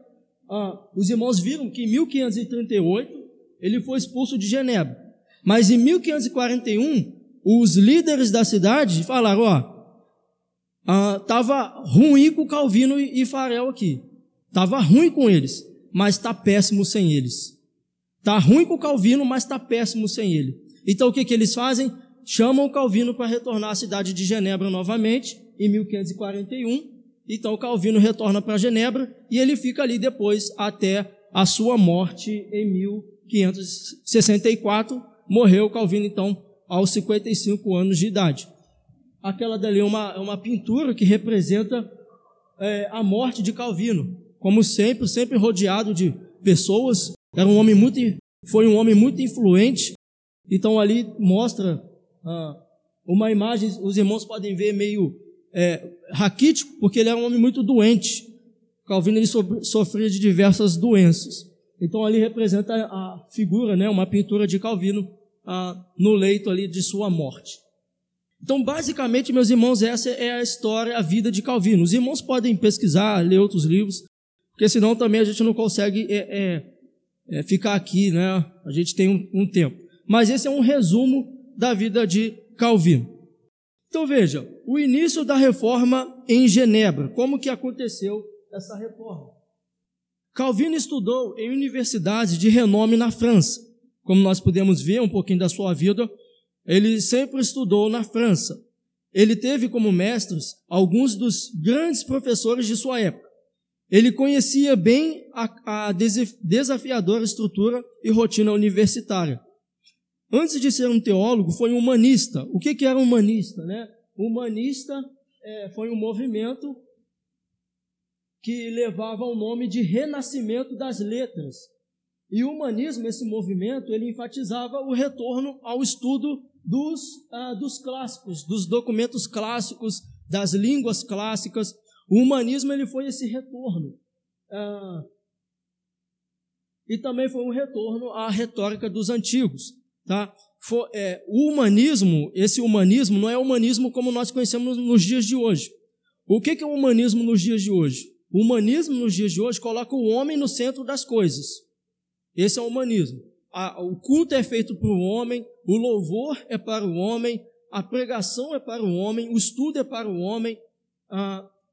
Ah, 0.50 0.77
os 0.96 1.10
irmãos 1.10 1.39
viram 1.39 1.70
que 1.70 1.84
em 1.84 1.88
1538 1.88 3.22
ele 3.62 3.79
foi 3.81 3.98
expulso 3.98 4.38
de 4.38 4.48
Genebra. 4.48 5.00
Mas 5.43 5.70
em 5.70 5.77
1541 5.77 7.21
os 7.44 7.76
líderes 7.76 8.32
da 8.32 8.44
cidade 8.44 9.04
falaram: 9.04 9.42
ó, 9.42 11.18
estava 11.18 11.56
ah, 11.56 11.84
ruim 11.86 12.32
com 12.32 12.48
Calvino 12.48 13.00
e 13.00 13.26
Farel 13.26 13.70
aqui. 13.70 14.02
Estava 14.48 14.80
ruim 14.80 15.10
com 15.10 15.30
eles, 15.30 15.66
mas 15.92 16.16
está 16.16 16.34
péssimo 16.34 16.84
sem 16.84 17.14
eles. 17.14 17.58
Está 18.20 18.38
ruim 18.38 18.66
com 18.66 18.78
Calvino, 18.78 19.26
mas 19.26 19.44
está 19.44 19.58
péssimo 19.58 20.08
sem 20.08 20.34
ele. 20.34 20.62
Então 20.86 21.08
o 21.08 21.14
que, 21.14 21.26
que 21.26 21.34
eles 21.34 21.54
fazem? 21.54 21.92
Chamam 22.26 22.70
Calvino 22.70 23.16
para 23.16 23.26
retornar 23.26 23.72
à 23.72 23.76
cidade 23.76 24.14
de 24.14 24.24
Genebra 24.24 24.70
novamente, 24.70 25.40
em 25.60 25.70
1541. 25.70 26.92
Então 27.28 27.58
Calvino 27.58 28.00
retorna 28.00 28.42
para 28.42 28.58
Genebra 28.58 29.14
e 29.30 29.40
ele 29.40 29.56
fica 29.56 29.84
ali 29.84 29.98
depois 29.98 30.52
até 30.58 31.10
a 31.34 31.46
sua 31.46 31.78
morte 31.78 32.48
em 32.52 32.70
1564, 32.72 35.02
morreu 35.30 35.70
Calvino, 35.70 36.06
então, 36.06 36.44
aos 36.72 36.92
55 36.92 37.75
anos 37.75 37.98
de 37.98 38.08
idade. 38.08 38.48
Aquela 39.22 39.58
dali 39.58 39.80
é 39.80 39.84
uma, 39.84 40.13
é 40.16 40.20
uma 40.20 40.38
pintura 40.38 40.96
que 40.96 41.04
representa 41.04 41.92
é, 42.58 42.88
a 42.90 43.04
morte 43.04 43.44
de 43.44 43.51
Calvino. 43.51 44.18
Como 44.40 44.63
sempre, 44.63 45.06
sempre 45.06 45.38
rodeado 45.38 45.94
de 45.94 46.13
pessoas. 46.42 47.12
Era 47.36 47.48
um 47.48 47.58
homem 47.58 47.75
muito, 47.75 48.00
foi 48.48 48.68
um 48.68 48.78
homem 48.78 48.96
muito 48.96 49.22
influente. 49.22 49.96
Então 50.50 50.80
ali 50.80 51.13
mostra 51.20 51.84
ah, 52.24 52.56
uma 53.06 53.30
imagem, 53.30 53.70
os 53.82 53.98
irmãos 53.98 54.24
podem 54.24 54.56
ver 54.56 54.72
meio 54.72 55.13
é, 55.54 55.92
raquítico, 56.13 56.80
porque 56.80 57.00
ele 57.00 57.10
era 57.10 57.20
um 57.20 57.25
homem 57.25 57.38
muito 57.38 57.62
doente. 57.62 58.25
Calvino 58.88 59.18
ele 59.18 59.28
sofria 59.28 60.10
de 60.10 60.20
diversas 60.22 60.78
doenças. 60.78 61.51
Então 61.82 62.06
ali 62.06 62.18
representa 62.18 62.74
a 62.74 63.28
figura, 63.30 63.75
né, 63.75 63.90
uma 63.90 64.08
pintura 64.08 64.48
de 64.48 64.58
Calvino 64.58 65.20
ah, 65.46 65.76
no 65.98 66.14
leito 66.14 66.50
ali 66.50 66.68
de 66.68 66.82
sua 66.82 67.10
morte. 67.10 67.52
Então, 68.42 68.64
basicamente, 68.64 69.32
meus 69.32 69.50
irmãos, 69.50 69.82
essa 69.82 70.10
é 70.10 70.32
a 70.32 70.42
história, 70.42 70.98
a 70.98 71.02
vida 71.02 71.32
de 71.32 71.42
Calvino. 71.42 71.84
Os 71.84 71.94
irmãos 71.94 72.22
podem 72.22 72.56
pesquisar, 72.58 73.20
ler 73.20 73.40
outros 73.40 73.66
livros, 73.66 74.04
porque 74.52 74.68
senão 74.68 74.96
também 74.96 75.22
a 75.22 75.24
gente 75.24 75.44
não 75.44 75.54
consegue 75.54 76.08
é, 76.10 76.18
é, 76.18 76.74
é, 77.30 77.44
ficar 77.44 77.76
aqui, 77.76 78.12
né? 78.12 78.46
A 78.66 78.72
gente 78.72 78.96
tem 78.96 79.10
um, 79.10 79.42
um 79.42 79.50
tempo. 79.50 79.78
Mas 80.08 80.30
esse 80.30 80.48
é 80.48 80.52
um 80.52 80.60
resumo 80.60 81.28
da 81.56 81.74
vida 81.74 82.06
de 82.08 82.32
Calvino. 82.58 83.08
Então 83.88 84.08
veja, 84.08 84.48
o 84.66 84.80
início 84.80 85.24
da 85.24 85.36
reforma 85.36 86.24
em 86.28 86.48
Genebra. 86.48 87.10
Como 87.10 87.40
que 87.40 87.50
aconteceu 87.50 88.24
essa 88.52 88.76
reforma? 88.76 89.30
Calvino 90.34 90.76
estudou 90.76 91.38
em 91.38 91.52
universidades 91.52 92.38
de 92.38 92.50
renome 92.50 92.96
na 92.98 93.12
França. 93.12 93.60
Como 94.03 94.22
nós 94.22 94.39
podemos 94.39 94.81
ver 94.81 95.01
um 95.01 95.10
pouquinho 95.10 95.39
da 95.39 95.50
sua 95.50 95.74
vida, 95.74 96.10
ele 96.65 97.00
sempre 97.01 97.41
estudou 97.41 97.89
na 97.89 98.03
França. 98.03 98.60
Ele 99.13 99.36
teve 99.36 99.67
como 99.67 99.91
mestres 99.91 100.55
alguns 100.70 101.15
dos 101.15 101.51
grandes 101.62 102.03
professores 102.03 102.65
de 102.65 102.77
sua 102.77 103.00
época. 103.00 103.29
Ele 103.89 104.12
conhecia 104.12 104.75
bem 104.75 105.29
a, 105.34 105.89
a 105.89 105.91
desafiadora 105.91 107.24
estrutura 107.25 107.84
e 108.03 108.10
rotina 108.10 108.53
universitária. 108.53 109.39
Antes 110.31 110.62
de 110.62 110.72
ser 110.72 110.88
um 110.88 111.00
teólogo, 111.00 111.51
foi 111.51 111.74
um 111.74 111.77
humanista. 111.77 112.48
O 112.53 112.58
que, 112.60 112.74
que 112.74 112.86
era 112.86 112.98
um 112.98 113.03
humanista? 113.03 113.65
Né? 113.65 113.86
Humanista 114.15 114.93
é, 115.43 115.70
foi 115.72 115.89
um 115.89 115.96
movimento 115.96 116.74
que 118.41 118.70
levava 118.70 119.25
o 119.25 119.36
nome 119.36 119.67
de 119.67 119.81
renascimento 119.81 120.75
das 120.77 121.00
letras. 121.00 121.58
E 122.32 122.44
o 122.46 122.52
humanismo, 122.52 123.06
esse 123.08 123.26
movimento, 123.26 123.92
ele 123.92 124.10
enfatizava 124.10 124.78
o 124.80 124.94
retorno 124.94 125.60
ao 125.62 125.84
estudo 125.84 126.42
dos, 126.64 127.02
ah, 127.32 127.54
dos 127.56 127.80
clássicos, 127.80 128.46
dos 128.48 128.66
documentos 128.66 129.28
clássicos, 129.28 130.02
das 130.30 130.54
línguas 130.54 131.04
clássicas. 131.04 131.74
O 132.08 132.22
humanismo 132.22 132.72
ele 132.72 132.88
foi 132.88 133.08
esse 133.08 133.28
retorno. 133.28 134.00
Ah, 134.50 135.04
e 136.88 136.98
também 136.98 137.30
foi 137.30 137.44
um 137.44 137.52
retorno 137.52 138.12
à 138.12 138.30
retórica 138.30 138.90
dos 138.90 139.10
antigos. 139.10 139.74
Tá? 140.06 140.34
For, 140.60 140.90
é, 140.94 141.24
o 141.28 141.50
humanismo, 141.50 142.32
esse 142.34 142.62
humanismo 142.62 143.20
não 143.20 143.30
é 143.30 143.38
humanismo 143.38 143.92
como 143.92 144.12
nós 144.12 144.32
conhecemos 144.32 144.78
nos 144.78 145.04
dias 145.04 145.26
de 145.26 145.36
hoje. 145.36 145.70
O 146.26 146.40
que, 146.40 146.56
que 146.56 146.64
é 146.64 146.68
o 146.68 146.74
humanismo 146.74 147.24
nos 147.24 147.42
dias 147.42 147.62
de 147.62 147.72
hoje? 147.72 148.10
O 148.32 148.42
humanismo 148.42 148.96
nos 148.96 149.14
dias 149.14 149.34
de 149.34 149.42
hoje 149.42 149.60
coloca 149.60 149.96
o 149.96 150.08
homem 150.08 150.38
no 150.38 150.48
centro 150.48 150.84
das 150.84 151.04
coisas. 151.04 151.46
Esse 152.36 152.60
é 152.60 152.62
o 152.62 152.68
humanismo. 152.68 153.22
O 153.80 153.96
culto 153.98 154.34
é 154.34 154.44
feito 154.44 154.76
para 154.76 154.90
o 154.90 155.00
homem, 155.00 155.46
o 155.66 155.76
louvor 155.76 156.38
é 156.48 156.58
para 156.58 156.86
o 156.86 156.96
homem, 156.96 157.46
a 157.72 157.84
pregação 157.84 158.56
é 158.56 158.60
para 158.60 158.82
o 158.82 158.94
homem, 158.96 159.30
o 159.30 159.38
estudo 159.38 159.80
é 159.80 159.84
para 159.84 160.08
o 160.08 160.20
homem, 160.20 160.58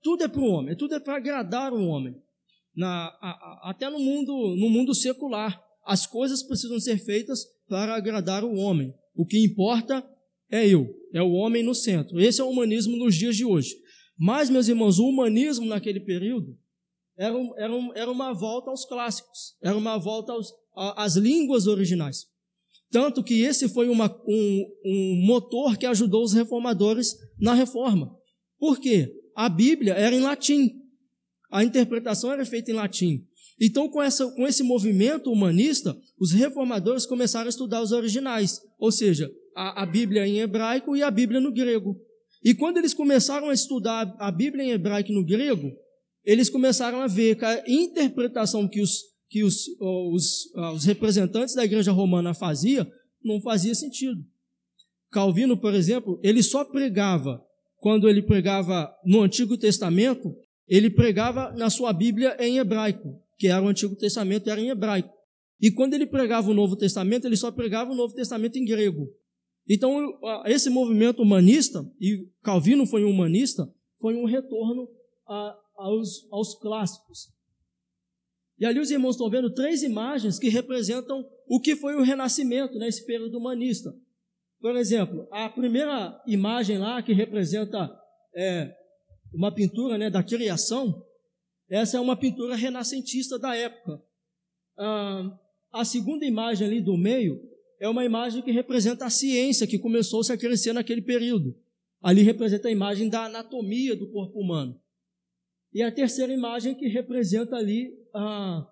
tudo 0.02 0.24
é 0.24 0.28
para 0.28 0.40
o 0.40 0.46
homem, 0.46 0.76
tudo 0.76 0.94
é 0.94 1.00
para 1.00 1.16
agradar 1.16 1.72
o 1.72 1.86
homem. 1.86 2.14
Na, 2.74 3.06
a, 3.20 3.30
a, 3.30 3.70
até 3.70 3.88
no 3.88 3.98
mundo, 3.98 4.56
no 4.56 4.68
mundo 4.68 4.94
secular, 4.94 5.60
as 5.84 6.06
coisas 6.06 6.42
precisam 6.42 6.78
ser 6.78 6.98
feitas 6.98 7.44
para 7.68 7.94
agradar 7.94 8.44
o 8.44 8.54
homem. 8.54 8.92
O 9.14 9.26
que 9.26 9.38
importa 9.44 10.04
é 10.50 10.66
eu, 10.66 10.88
é 11.12 11.22
o 11.22 11.32
homem 11.32 11.62
no 11.62 11.74
centro. 11.74 12.20
Esse 12.20 12.40
é 12.40 12.44
o 12.44 12.48
humanismo 12.48 12.96
nos 12.96 13.14
dias 13.14 13.36
de 13.36 13.44
hoje. 13.44 13.74
Mas, 14.16 14.50
meus 14.50 14.68
irmãos, 14.68 14.98
o 14.98 15.08
humanismo 15.08 15.66
naquele 15.66 16.00
período 16.00 16.56
era, 17.18 17.36
era, 17.56 17.74
era 17.96 18.10
uma 18.10 18.32
volta 18.32 18.70
aos 18.70 18.84
clássicos, 18.84 19.56
era 19.60 19.76
uma 19.76 19.98
volta 19.98 20.32
aos, 20.32 20.52
às 20.96 21.16
línguas 21.16 21.66
originais. 21.66 22.26
Tanto 22.90 23.22
que 23.22 23.42
esse 23.42 23.68
foi 23.68 23.88
uma, 23.88 24.08
um, 24.26 24.66
um 24.86 25.26
motor 25.26 25.76
que 25.76 25.84
ajudou 25.84 26.22
os 26.22 26.32
reformadores 26.32 27.14
na 27.38 27.52
reforma. 27.52 28.10
Por 28.58 28.78
quê? 28.78 29.12
A 29.36 29.48
Bíblia 29.48 29.92
era 29.94 30.14
em 30.14 30.20
latim. 30.20 30.70
A 31.50 31.64
interpretação 31.64 32.32
era 32.32 32.46
feita 32.46 32.70
em 32.70 32.74
latim. 32.74 33.26
Então, 33.60 33.88
com, 33.88 34.00
essa, 34.00 34.26
com 34.30 34.46
esse 34.46 34.62
movimento 34.62 35.30
humanista, 35.30 35.96
os 36.18 36.32
reformadores 36.32 37.04
começaram 37.04 37.46
a 37.46 37.50
estudar 37.50 37.82
os 37.82 37.90
originais, 37.90 38.60
ou 38.78 38.92
seja, 38.92 39.30
a, 39.54 39.82
a 39.82 39.86
Bíblia 39.86 40.26
em 40.26 40.38
hebraico 40.38 40.96
e 40.96 41.02
a 41.02 41.10
Bíblia 41.10 41.40
no 41.40 41.52
grego. 41.52 42.00
E 42.44 42.54
quando 42.54 42.78
eles 42.78 42.94
começaram 42.94 43.48
a 43.48 43.54
estudar 43.54 44.14
a 44.18 44.30
Bíblia 44.30 44.64
em 44.64 44.70
hebraico 44.70 45.10
e 45.10 45.14
no 45.14 45.24
grego, 45.24 45.72
eles 46.28 46.48
começaram 46.48 47.00
a 47.00 47.06
ver 47.06 47.36
que 47.36 47.44
a 47.44 47.64
interpretação 47.66 48.68
que 48.68 48.80
os, 48.80 49.02
que 49.28 49.42
os, 49.42 49.66
os, 49.80 50.54
os 50.74 50.84
representantes 50.84 51.54
da 51.54 51.64
igreja 51.64 51.90
romana 51.90 52.34
faziam 52.34 52.86
não 53.24 53.40
fazia 53.40 53.74
sentido. 53.74 54.22
Calvino, 55.10 55.56
por 55.56 55.74
exemplo, 55.74 56.20
ele 56.22 56.42
só 56.42 56.64
pregava 56.64 57.42
quando 57.78 58.08
ele 58.08 58.22
pregava 58.22 58.92
no 59.04 59.22
Antigo 59.22 59.56
Testamento, 59.56 60.34
ele 60.68 60.90
pregava 60.90 61.52
na 61.52 61.70
sua 61.70 61.92
Bíblia 61.92 62.36
em 62.38 62.58
hebraico 62.58 63.20
que 63.38 63.46
era 63.46 63.62
o 63.62 63.68
Antigo 63.68 63.94
Testamento, 63.94 64.50
era 64.50 64.60
em 64.60 64.68
hebraico. 64.68 65.14
E 65.60 65.70
quando 65.70 65.94
ele 65.94 66.06
pregava 66.06 66.50
o 66.50 66.54
Novo 66.54 66.76
Testamento, 66.76 67.26
ele 67.26 67.36
só 67.36 67.50
pregava 67.50 67.92
o 67.92 67.94
Novo 67.94 68.12
Testamento 68.14 68.58
em 68.58 68.64
grego. 68.64 69.08
Então, 69.68 70.18
esse 70.46 70.68
movimento 70.68 71.22
humanista, 71.22 71.88
e 72.00 72.26
Calvino 72.42 72.86
foi 72.86 73.04
um 73.04 73.10
humanista, 73.10 73.68
foi 74.00 74.14
um 74.14 74.24
retorno 74.24 74.88
a, 75.26 75.56
aos, 75.78 76.26
aos 76.30 76.54
clássicos. 76.56 77.32
E 78.58 78.66
ali 78.66 78.80
os 78.80 78.90
irmãos 78.90 79.14
estão 79.14 79.30
vendo 79.30 79.54
três 79.54 79.82
imagens 79.82 80.38
que 80.38 80.48
representam 80.48 81.24
o 81.46 81.60
que 81.60 81.76
foi 81.76 81.94
o 81.94 82.02
renascimento 82.02 82.78
nesse 82.78 83.06
período 83.06 83.38
humanista. 83.38 83.94
Por 84.60 84.74
exemplo, 84.76 85.28
a 85.30 85.48
primeira 85.48 86.20
imagem 86.26 86.78
lá, 86.78 87.00
que 87.00 87.12
representa 87.12 87.88
é, 88.34 88.74
uma 89.32 89.54
pintura 89.54 89.96
né, 89.96 90.10
da 90.10 90.22
criação, 90.22 91.04
essa 91.70 91.96
é 91.96 92.00
uma 92.00 92.16
pintura 92.16 92.56
renascentista 92.56 93.38
da 93.38 93.54
época. 93.54 94.02
Ah, 94.76 95.38
a 95.72 95.84
segunda 95.84 96.26
imagem 96.26 96.66
ali 96.66 96.80
do 96.80 96.96
meio 96.96 97.40
é 97.78 97.88
uma 97.88 98.04
imagem 98.04 98.42
que 98.42 98.50
representa 98.50 99.06
a 99.06 99.10
ciência 99.10 99.66
que 99.66 99.78
começou 99.78 100.24
-se 100.24 100.32
a 100.32 100.36
crescer 100.36 100.72
naquele 100.72 101.02
período. 101.02 101.54
Ali 102.02 102.22
representa 102.22 102.66
a 102.66 102.72
imagem 102.72 103.08
da 103.08 103.26
anatomia 103.26 103.94
do 103.94 104.10
corpo 104.10 104.40
humano. 104.40 104.80
E 105.72 105.82
a 105.82 105.92
terceira 105.92 106.32
imagem 106.32 106.74
que 106.74 106.88
representa 106.88 107.56
ali 107.56 107.90
ah, 108.14 108.66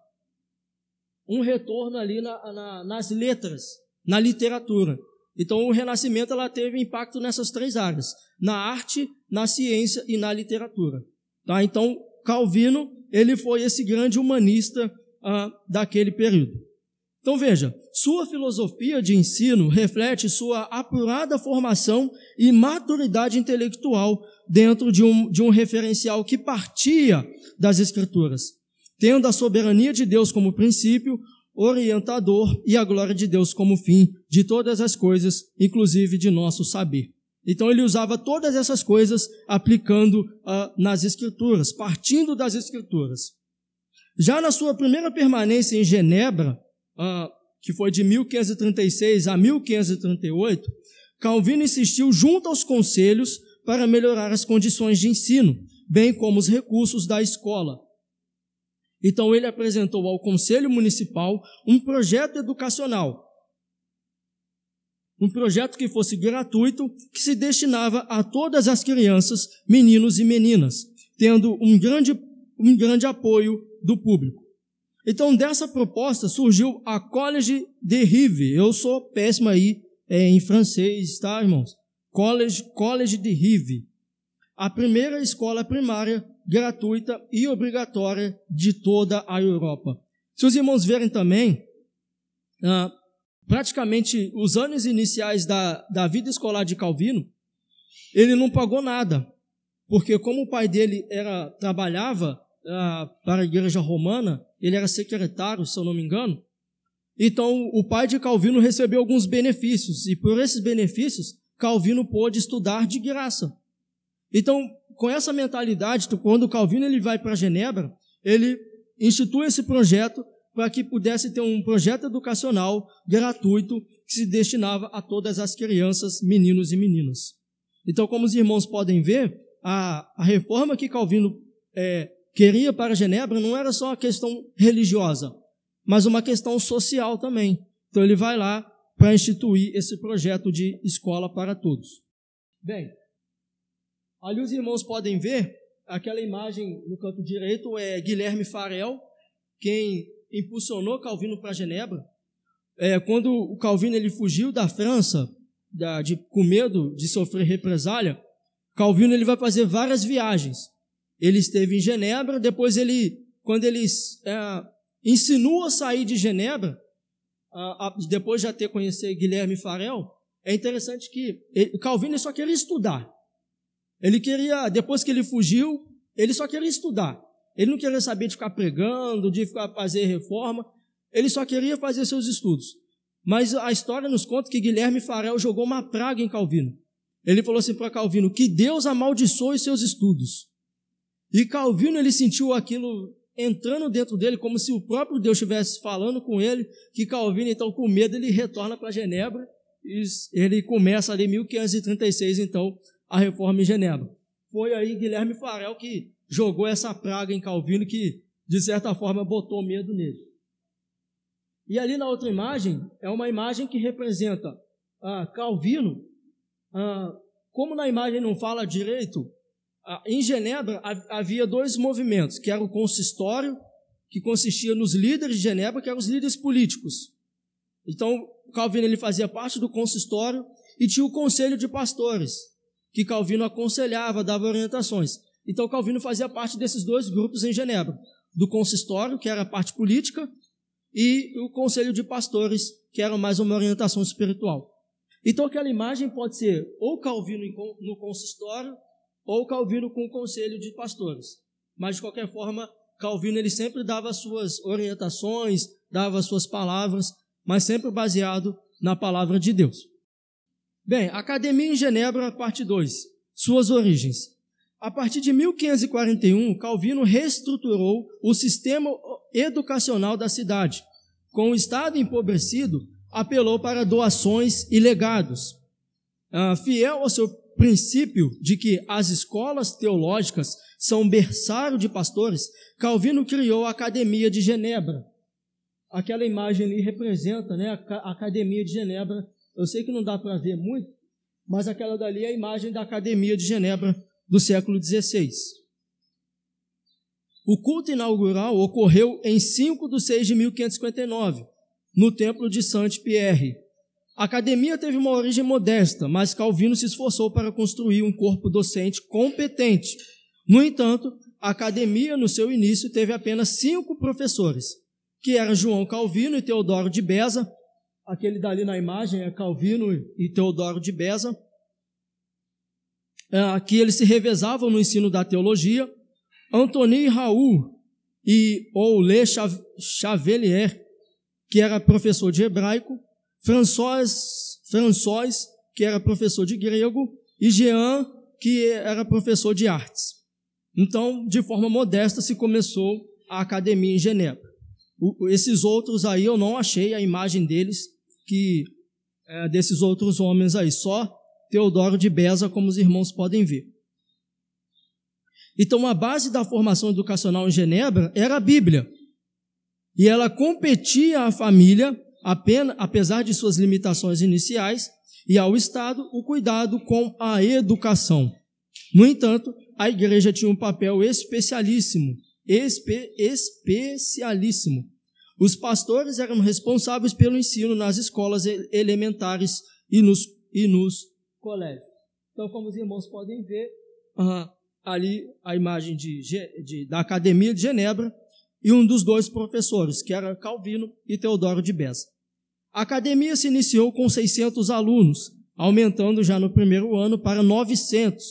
um 1.28 1.40
retorno 1.40 1.98
ali 1.98 2.20
na, 2.20 2.52
na, 2.52 2.84
nas 2.84 3.10
letras, 3.10 3.62
na 4.06 4.18
literatura. 4.18 4.98
Então 5.38 5.58
o 5.66 5.72
Renascimento 5.72 6.32
ela 6.32 6.48
teve 6.48 6.80
impacto 6.80 7.20
nessas 7.20 7.50
três 7.50 7.76
áreas: 7.76 8.14
na 8.40 8.54
arte, 8.54 9.08
na 9.30 9.46
ciência 9.46 10.04
e 10.08 10.16
na 10.16 10.32
literatura. 10.32 11.02
Tá? 11.44 11.62
Então 11.62 11.96
Calvino, 12.24 12.90
ele 13.12 13.36
foi 13.36 13.62
esse 13.62 13.84
grande 13.84 14.18
humanista 14.18 14.90
ah, 15.22 15.50
daquele 15.68 16.10
período. 16.10 16.52
Então 17.26 17.36
veja, 17.36 17.74
sua 17.92 18.24
filosofia 18.24 19.02
de 19.02 19.16
ensino 19.16 19.66
reflete 19.66 20.28
sua 20.28 20.60
apurada 20.70 21.36
formação 21.36 22.08
e 22.38 22.52
maturidade 22.52 23.36
intelectual 23.36 24.22
dentro 24.48 24.92
de 24.92 25.02
um, 25.02 25.28
de 25.28 25.42
um 25.42 25.50
referencial 25.50 26.24
que 26.24 26.38
partia 26.38 27.28
das 27.58 27.80
Escrituras, 27.80 28.52
tendo 28.96 29.26
a 29.26 29.32
soberania 29.32 29.92
de 29.92 30.06
Deus 30.06 30.30
como 30.30 30.52
princípio, 30.52 31.18
orientador 31.52 32.62
e 32.64 32.76
a 32.76 32.84
glória 32.84 33.12
de 33.12 33.26
Deus 33.26 33.52
como 33.52 33.76
fim 33.76 34.08
de 34.30 34.44
todas 34.44 34.80
as 34.80 34.94
coisas, 34.94 35.46
inclusive 35.58 36.16
de 36.16 36.30
nosso 36.30 36.64
saber. 36.64 37.08
Então 37.44 37.72
ele 37.72 37.82
usava 37.82 38.16
todas 38.16 38.54
essas 38.54 38.84
coisas 38.84 39.28
aplicando 39.48 40.20
uh, 40.20 40.80
nas 40.80 41.02
Escrituras, 41.02 41.72
partindo 41.72 42.36
das 42.36 42.54
Escrituras. 42.54 43.32
Já 44.16 44.40
na 44.40 44.52
sua 44.52 44.76
primeira 44.76 45.10
permanência 45.10 45.76
em 45.76 45.82
Genebra, 45.82 46.56
uh, 46.98 47.30
que 47.62 47.72
foi 47.72 47.90
de 47.90 48.04
1536 48.04 49.26
a 49.26 49.36
1538, 49.36 50.70
Calvino 51.18 51.62
insistiu 51.62 52.12
junto 52.12 52.48
aos 52.48 52.62
conselhos 52.62 53.38
para 53.64 53.86
melhorar 53.86 54.32
as 54.32 54.44
condições 54.44 54.98
de 54.98 55.08
ensino, 55.08 55.56
bem 55.88 56.12
como 56.12 56.38
os 56.38 56.48
recursos 56.48 57.06
da 57.06 57.22
escola. 57.22 57.78
Então 59.02 59.34
ele 59.34 59.46
apresentou 59.46 60.06
ao 60.06 60.20
Conselho 60.20 60.70
Municipal 60.70 61.40
um 61.66 61.78
projeto 61.80 62.38
educacional 62.38 63.26
um 65.20 65.30
projeto 65.30 65.78
que 65.78 65.88
fosse 65.88 66.16
gratuito, 66.16 66.88
que 67.12 67.20
se 67.20 67.34
destinava 67.34 68.00
a 68.00 68.22
todas 68.22 68.68
as 68.68 68.84
crianças, 68.84 69.48
meninos 69.68 70.18
e 70.18 70.24
meninas, 70.24 70.84
tendo 71.16 71.56
um 71.60 71.78
grande, 71.78 72.12
um 72.58 72.76
grande 72.76 73.06
apoio 73.06 73.58
do 73.82 73.96
público. 73.96 74.42
Então, 75.06 75.36
dessa 75.36 75.68
proposta 75.68 76.28
surgiu 76.28 76.82
a 76.84 76.98
College 76.98 77.66
de 77.80 78.02
Rive. 78.02 78.52
Eu 78.52 78.72
sou 78.72 79.00
péssimo 79.12 79.48
aí 79.48 79.82
é, 80.08 80.28
em 80.28 80.40
francês, 80.40 81.18
tá, 81.20 81.40
irmãos? 81.40 81.76
College, 82.10 82.64
College 82.74 83.16
de 83.16 83.30
Rive. 83.30 83.88
A 84.56 84.68
primeira 84.68 85.20
escola 85.20 85.64
primária 85.64 86.24
gratuita 86.46 87.20
e 87.30 87.46
obrigatória 87.46 88.38
de 88.50 88.72
toda 88.72 89.24
a 89.28 89.40
Europa. 89.40 90.00
Se 90.34 90.46
os 90.46 90.56
irmãos 90.56 90.84
verem 90.84 91.08
também, 91.08 91.64
ah, 92.64 92.90
praticamente 93.46 94.32
os 94.34 94.56
anos 94.56 94.86
iniciais 94.86 95.46
da, 95.46 95.86
da 95.88 96.06
vida 96.06 96.30
escolar 96.30 96.64
de 96.64 96.76
Calvino, 96.76 97.28
ele 98.14 98.34
não 98.34 98.50
pagou 98.50 98.80
nada, 98.80 99.26
porque 99.88 100.18
como 100.18 100.42
o 100.42 100.48
pai 100.48 100.68
dele 100.68 101.06
era 101.10 101.50
trabalhava 101.60 102.40
ah, 102.68 103.10
para 103.24 103.42
a 103.42 103.44
igreja 103.44 103.80
romana, 103.80 104.44
ele 104.60 104.76
era 104.76 104.88
secretário, 104.88 105.66
se 105.66 105.78
eu 105.78 105.84
não 105.84 105.94
me 105.94 106.02
engano, 106.02 106.42
então 107.18 107.68
o 107.72 107.82
pai 107.82 108.06
de 108.06 108.20
Calvino 108.20 108.60
recebeu 108.60 109.00
alguns 109.00 109.26
benefícios, 109.26 110.06
e 110.06 110.14
por 110.16 110.38
esses 110.38 110.62
benefícios, 110.62 111.34
Calvino 111.58 112.04
pôde 112.06 112.38
estudar 112.38 112.86
de 112.86 112.98
graça. 112.98 113.50
Então, 114.32 114.68
com 114.96 115.08
essa 115.08 115.32
mentalidade, 115.32 116.08
quando 116.22 116.48
Calvino 116.48 116.84
ele 116.84 117.00
vai 117.00 117.18
para 117.18 117.34
Genebra, 117.34 117.90
ele 118.22 118.58
institui 119.00 119.46
esse 119.46 119.62
projeto 119.62 120.24
para 120.54 120.68
que 120.70 120.82
pudesse 120.82 121.32
ter 121.32 121.40
um 121.40 121.62
projeto 121.62 122.06
educacional 122.06 122.86
gratuito 123.06 123.80
que 124.06 124.14
se 124.14 124.26
destinava 124.26 124.86
a 124.92 125.02
todas 125.02 125.38
as 125.38 125.54
crianças, 125.54 126.22
meninos 126.22 126.72
e 126.72 126.76
meninas. 126.76 127.34
Então, 127.86 128.06
como 128.06 128.24
os 128.24 128.34
irmãos 128.34 128.66
podem 128.66 129.02
ver, 129.02 129.38
a, 129.62 130.08
a 130.16 130.24
reforma 130.24 130.76
que 130.76 130.88
Calvino 130.88 131.38
é, 131.76 132.10
queria 132.36 132.72
para 132.72 132.94
Genebra 132.94 133.40
não 133.40 133.56
era 133.56 133.72
só 133.72 133.86
uma 133.86 133.96
questão 133.96 134.30
religiosa, 134.56 135.34
mas 135.84 136.06
uma 136.06 136.22
questão 136.22 136.56
social 136.60 137.18
também. 137.18 137.66
Então, 137.88 138.04
ele 138.04 138.14
vai 138.14 138.36
lá 138.36 138.62
para 138.96 139.14
instituir 139.14 139.74
esse 139.74 139.98
projeto 140.00 140.52
de 140.52 140.80
escola 140.84 141.32
para 141.32 141.54
todos. 141.54 141.88
Bem, 142.62 142.90
Ali 144.26 144.40
os 144.40 144.50
irmãos 144.50 144.82
podem 144.82 145.20
ver, 145.20 145.54
aquela 145.86 146.20
imagem 146.20 146.82
no 146.88 146.98
canto 146.98 147.22
direito 147.22 147.78
é 147.78 148.00
Guilherme 148.00 148.44
Farel, 148.44 148.98
quem 149.60 150.04
impulsionou 150.32 151.00
Calvino 151.00 151.40
para 151.40 151.52
Genebra. 151.52 152.04
É, 152.76 152.98
quando 152.98 153.32
o 153.32 153.56
Calvino 153.56 153.94
ele 153.94 154.10
fugiu 154.10 154.50
da 154.50 154.68
França, 154.68 155.28
da, 155.70 156.02
de, 156.02 156.16
com 156.16 156.42
medo 156.42 156.92
de 156.96 157.06
sofrer 157.06 157.46
represália, 157.46 158.20
Calvino 158.74 159.14
ele 159.14 159.24
vai 159.24 159.36
fazer 159.36 159.64
várias 159.64 160.02
viagens. 160.02 160.58
Ele 161.20 161.38
esteve 161.38 161.76
em 161.76 161.80
Genebra, 161.80 162.38
depois 162.38 162.76
ele, 162.76 163.26
quando 163.42 163.64
ele 163.64 163.84
é, 163.84 164.64
insinua 165.04 165.70
sair 165.70 166.04
de 166.04 166.16
Genebra, 166.16 166.78
a, 167.52 167.86
a, 167.86 167.96
depois 168.08 168.40
de 168.40 168.46
já 168.46 168.52
ter 168.52 168.68
conhecido 168.68 169.18
Guilherme 169.18 169.56
Farel, 169.56 170.10
é 170.44 170.54
interessante 170.54 171.10
que 171.10 171.40
ele, 171.54 171.78
Calvino 171.78 172.18
só 172.18 172.32
queria 172.32 172.54
estudar. 172.54 173.10
Ele 174.00 174.20
queria, 174.20 174.68
depois 174.68 175.02
que 175.02 175.10
ele 175.10 175.24
fugiu, 175.24 175.86
ele 176.16 176.34
só 176.34 176.46
queria 176.46 176.68
estudar. 176.68 177.20
Ele 177.56 177.70
não 177.70 177.78
queria 177.78 178.00
saber 178.00 178.26
de 178.26 178.34
ficar 178.34 178.50
pregando, 178.50 179.30
de 179.30 179.46
ficar 179.46 179.72
fazer 179.72 180.04
reforma. 180.04 180.64
Ele 181.12 181.30
só 181.30 181.44
queria 181.46 181.76
fazer 181.76 182.04
seus 182.04 182.26
estudos. 182.26 182.66
Mas 183.24 183.54
a 183.54 183.72
história 183.72 184.08
nos 184.08 184.24
conta 184.26 184.50
que 184.50 184.60
Guilherme 184.60 185.00
Farel 185.00 185.38
jogou 185.38 185.64
uma 185.64 185.82
praga 185.82 186.22
em 186.22 186.28
Calvino. 186.28 186.78
Ele 187.24 187.42
falou 187.42 187.58
assim 187.58 187.74
para 187.74 187.90
Calvino: 187.90 188.30
que 188.30 188.46
Deus 188.46 188.86
amaldiçoe 188.86 189.58
seus 189.58 189.80
estudos. 189.80 190.48
E 191.32 191.44
Calvino 191.46 191.98
ele 191.98 192.12
sentiu 192.12 192.52
aquilo 192.52 193.14
entrando 193.36 193.90
dentro 193.90 194.16
dele, 194.16 194.38
como 194.38 194.58
se 194.58 194.72
o 194.72 194.80
próprio 194.80 195.20
Deus 195.20 195.36
estivesse 195.36 195.80
falando 195.80 196.22
com 196.22 196.40
ele. 196.40 196.66
Que 196.94 197.06
Calvino, 197.06 197.50
então, 197.50 197.70
com 197.70 197.88
medo, 197.88 198.16
ele 198.16 198.30
retorna 198.30 198.76
para 198.76 198.90
Genebra. 198.90 199.46
E 199.84 200.02
ele 200.32 200.62
começa 200.62 201.12
ali 201.12 201.24
em 201.24 201.28
1536, 201.28 202.38
então, 202.38 202.76
a 203.08 203.18
reforma 203.18 203.60
em 203.60 203.64
Genebra. 203.64 204.08
Foi 204.50 204.74
aí 204.74 204.96
Guilherme 204.96 205.34
Farel 205.34 205.76
que 205.76 206.12
jogou 206.28 206.66
essa 206.66 206.94
praga 206.94 207.32
em 207.32 207.40
Calvino 207.40 207.86
que, 207.86 208.22
de 208.48 208.60
certa 208.60 208.94
forma, 208.94 209.24
botou 209.24 209.64
medo 209.64 209.94
nele. 209.94 210.18
E 211.68 211.78
ali 211.78 211.96
na 211.96 212.08
outra 212.08 212.28
imagem, 212.28 212.80
é 213.02 213.10
uma 213.10 213.28
imagem 213.28 213.66
que 213.66 213.78
representa 213.78 214.56
ah, 215.02 215.26
Calvino. 215.26 216.04
Ah, 216.72 217.12
como 217.52 217.74
na 217.74 217.88
imagem 217.88 218.20
não 218.20 218.36
fala 218.38 218.66
direito, 218.66 219.30
em 220.06 220.22
Genebra 220.22 220.80
havia 221.10 221.46
dois 221.46 221.76
movimentos, 221.76 222.38
que 222.38 222.50
era 222.50 222.62
o 222.62 222.68
consistório, 222.68 223.56
que 224.10 224.20
consistia 224.20 224.74
nos 224.74 224.94
líderes 224.94 225.36
de 225.36 225.42
Genebra, 225.42 225.82
que 225.82 225.88
eram 225.88 225.98
os 225.98 226.06
líderes 226.06 226.36
políticos. 226.36 227.12
Então, 227.86 228.26
Calvino 228.52 228.86
ele 228.86 228.96
fazia 228.96 229.28
parte 229.28 229.60
do 229.60 229.68
consistório 229.68 230.44
e 230.78 230.86
tinha 230.86 231.04
o 231.04 231.10
conselho 231.10 231.56
de 231.56 231.68
pastores, 231.68 232.34
que 232.92 233.04
Calvino 233.04 233.44
aconselhava, 233.44 234.24
dava 234.24 234.46
orientações. 234.46 235.18
Então 235.46 235.68
Calvino 235.68 236.00
fazia 236.00 236.28
parte 236.28 236.58
desses 236.58 236.84
dois 236.84 237.08
grupos 237.08 237.44
em 237.44 237.52
Genebra, 237.52 237.96
do 238.34 238.48
consistório, 238.48 239.18
que 239.18 239.28
era 239.28 239.42
a 239.42 239.46
parte 239.46 239.74
política, 239.74 240.28
e 240.92 241.32
o 241.40 241.50
conselho 241.50 241.92
de 241.92 242.02
pastores, 242.02 242.70
que 242.92 243.02
era 243.02 243.16
mais 243.16 243.38
uma 243.38 243.54
orientação 243.54 244.02
espiritual. 244.02 244.72
Então 245.24 245.44
aquela 245.44 245.68
imagem 245.68 246.08
pode 246.08 246.36
ser 246.36 246.66
ou 246.80 246.98
Calvino 247.00 247.44
no 247.80 247.96
consistório, 247.98 248.74
ou 249.26 249.46
Calvino 249.46 249.90
com 249.90 250.06
o 250.06 250.10
conselho 250.10 250.58
de 250.58 250.72
pastores. 250.72 251.38
Mas 251.76 251.96
de 251.96 252.02
qualquer 252.02 252.32
forma, 252.32 252.70
Calvino 252.98 253.38
ele 253.38 253.50
sempre 253.50 253.84
dava 253.84 254.12
suas 254.12 254.64
orientações, 254.64 255.66
dava 255.90 256.22
suas 256.22 256.46
palavras, 256.46 257.12
mas 257.44 257.64
sempre 257.64 257.90
baseado 257.90 258.56
na 258.80 258.94
palavra 258.94 259.38
de 259.38 259.52
Deus. 259.52 259.76
Bem, 260.84 261.08
Academia 261.08 261.72
em 261.72 261.76
Genebra, 261.76 262.30
parte 262.30 262.64
2. 262.64 262.92
Suas 263.34 263.70
origens. 263.70 264.36
A 264.80 264.90
partir 264.90 265.20
de 265.20 265.32
1541, 265.32 266.56
Calvino 266.58 267.02
reestruturou 267.02 268.06
o 268.22 268.32
sistema 268.32 268.90
educacional 269.34 270.16
da 270.16 270.28
cidade. 270.28 270.84
Com 271.32 271.50
o 271.50 271.54
Estado 271.54 271.98
empobrecido, 271.98 272.86
apelou 273.10 273.58
para 273.58 273.84
doações 273.84 274.70
e 274.70 274.78
legados. 274.78 275.56
Ah, 276.30 276.54
fiel 276.56 276.98
ao 276.98 277.10
seu 277.10 277.28
princípio 277.56 278.30
de 278.40 278.56
que 278.56 278.84
as 278.86 279.10
escolas 279.10 279.74
teológicas 279.74 280.56
são 280.78 281.08
berçário 281.08 281.78
de 281.78 281.88
pastores, 281.88 282.48
Calvino 282.78 283.24
criou 283.24 283.64
a 283.64 283.70
Academia 283.70 284.30
de 284.30 284.40
Genebra. 284.40 285.04
Aquela 285.90 286.24
imagem 286.24 286.66
ali 286.66 286.80
representa 286.80 287.56
né, 287.56 287.70
a 287.88 288.10
Academia 288.12 288.64
de 288.64 288.72
Genebra 288.72 289.26
eu 289.56 289.66
sei 289.66 289.82
que 289.82 289.90
não 289.90 290.04
dá 290.04 290.18
para 290.18 290.36
ver 290.36 290.56
muito, 290.56 290.92
mas 291.48 291.66
aquela 291.66 291.96
dali 291.96 292.24
é 292.24 292.28
a 292.28 292.32
imagem 292.32 292.70
da 292.70 292.82
Academia 292.82 293.36
de 293.36 293.44
Genebra 293.44 293.96
do 294.28 294.38
século 294.38 294.82
XVI. 294.82 295.30
O 297.46 297.58
culto 297.62 297.90
inaugural 297.90 298.56
ocorreu 298.56 299.20
em 299.24 299.40
5 299.40 299.88
de 299.88 300.00
6 300.00 300.26
de 300.26 300.34
1559, 300.34 301.46
no 301.96 302.14
templo 302.14 302.50
de 302.50 302.62
Saint-Pierre. 302.62 303.56
A 304.16 304.24
academia 304.24 304.78
teve 304.78 304.96
uma 304.96 305.10
origem 305.10 305.44
modesta, 305.44 306.08
mas 306.08 306.34
Calvino 306.34 306.74
se 306.74 306.86
esforçou 306.86 307.30
para 307.30 307.52
construir 307.52 308.02
um 308.02 308.12
corpo 308.12 308.48
docente 308.48 309.00
competente. 309.08 309.96
No 310.48 310.62
entanto, 310.62 311.12
a 311.40 311.50
academia, 311.50 312.16
no 312.16 312.28
seu 312.28 312.50
início, 312.50 312.90
teve 312.90 313.12
apenas 313.12 313.58
cinco 313.58 313.98
professores, 313.98 314.66
que 315.20 315.36
eram 315.36 315.54
João 315.54 315.84
Calvino 315.84 316.36
e 316.36 316.42
Teodoro 316.42 316.88
de 316.88 317.02
Beza, 317.02 317.46
Aquele 318.06 318.38
dali 318.38 318.64
na 318.64 318.78
imagem 318.78 319.22
é 319.22 319.30
Calvino 319.32 319.92
e 320.16 320.30
Teodoro 320.32 320.80
de 320.80 320.92
Beza. 320.92 321.36
É, 323.32 323.58
que 323.58 323.78
eles 323.78 323.96
se 323.96 324.04
revezavam 324.04 324.70
no 324.70 324.78
ensino 324.78 325.10
da 325.10 325.24
teologia. 325.24 325.90
Antony 326.54 327.08
Raul 327.08 327.76
e 328.24 328.70
Oulé 328.72 329.24
Chavelier, 329.26 330.80
que 331.50 331.60
era 331.60 331.80
professor 331.80 332.30
de 332.30 332.44
hebraico. 332.44 332.96
François, 333.46 334.04
François, 334.68 335.46
que 335.74 335.84
era 335.84 336.00
professor 336.00 336.44
de 336.44 336.56
grego. 336.56 337.16
E 337.40 337.50
Jean, 337.50 338.04
que 338.40 338.66
era 338.70 339.04
professor 339.04 339.54
de 339.54 339.68
artes. 339.68 340.16
Então, 340.76 341.24
de 341.26 341.42
forma 341.42 341.68
modesta, 341.68 342.20
se 342.20 342.34
começou 342.34 343.06
a 343.30 343.40
academia 343.40 343.94
em 343.94 343.98
Genebra. 343.98 344.42
O, 344.98 345.28
esses 345.28 345.62
outros 345.64 346.04
aí 346.04 346.24
eu 346.24 346.36
não 346.36 346.56
achei 346.56 346.92
a 346.92 347.00
imagem 347.00 347.46
deles 347.46 347.86
que 348.26 348.64
é, 349.28 349.48
desses 349.48 349.82
outros 349.82 350.20
homens 350.20 350.54
aí, 350.54 350.72
só 350.72 351.12
Teodoro 351.50 351.96
de 351.96 352.10
Beza, 352.10 352.48
como 352.48 352.68
os 352.68 352.76
irmãos 352.76 353.12
podem 353.12 353.44
ver. 353.44 353.64
Então, 355.58 355.86
a 355.86 355.94
base 355.94 356.30
da 356.30 356.44
formação 356.44 356.90
educacional 356.90 357.48
em 357.48 357.50
Genebra 357.50 358.12
era 358.14 358.36
a 358.36 358.40
Bíblia. 358.40 358.86
E 359.96 360.08
ela 360.08 360.28
competia 360.28 361.22
à 361.22 361.32
família, 361.32 361.98
apenas, 362.26 362.74
apesar 362.76 363.22
de 363.22 363.32
suas 363.32 363.56
limitações 363.56 364.20
iniciais, 364.20 364.90
e 365.28 365.38
ao 365.38 365.56
Estado 365.56 366.02
o 366.12 366.24
cuidado 366.24 366.80
com 366.80 367.14
a 367.20 367.40
educação. 367.40 368.32
No 368.92 369.06
entanto, 369.06 369.54
a 369.78 369.88
igreja 369.88 370.32
tinha 370.32 370.50
um 370.50 370.56
papel 370.56 371.04
especialíssimo, 371.04 372.16
espe, 372.44 373.14
especialíssimo. 373.16 374.84
Os 375.38 375.54
pastores 375.54 376.18
eram 376.18 376.40
responsáveis 376.40 377.14
pelo 377.14 377.38
ensino 377.38 377.76
nas 377.76 377.96
escolas 377.96 378.44
elementares 378.72 379.62
e 379.88 380.02
nos, 380.02 380.26
e 380.52 380.66
nos 380.66 381.04
colégios. 381.38 381.84
Então, 382.32 382.48
como 382.48 382.68
os 382.68 382.76
irmãos 382.76 383.06
podem 383.06 383.44
ver, 383.44 383.68
uh, 384.18 384.50
ali 384.82 385.22
a 385.44 385.54
imagem 385.54 385.94
de, 385.94 386.22
de, 386.64 386.88
da 386.88 386.98
Academia 386.98 387.54
de 387.54 387.60
Genebra 387.60 388.12
e 388.64 388.72
um 388.72 388.84
dos 388.84 389.04
dois 389.04 389.28
professores, 389.28 390.02
que 390.02 390.12
era 390.12 390.34
Calvino 390.34 390.92
e 391.06 391.16
Teodoro 391.16 391.62
de 391.62 391.72
Beza. 391.72 392.15
A 392.76 392.82
academia 392.82 393.34
se 393.34 393.46
iniciou 393.46 393.90
com 393.90 394.06
600 394.06 394.68
alunos, 394.68 395.32
aumentando 395.56 396.22
já 396.22 396.38
no 396.38 396.52
primeiro 396.52 396.94
ano 396.94 397.18
para 397.18 397.42
900 397.42 398.22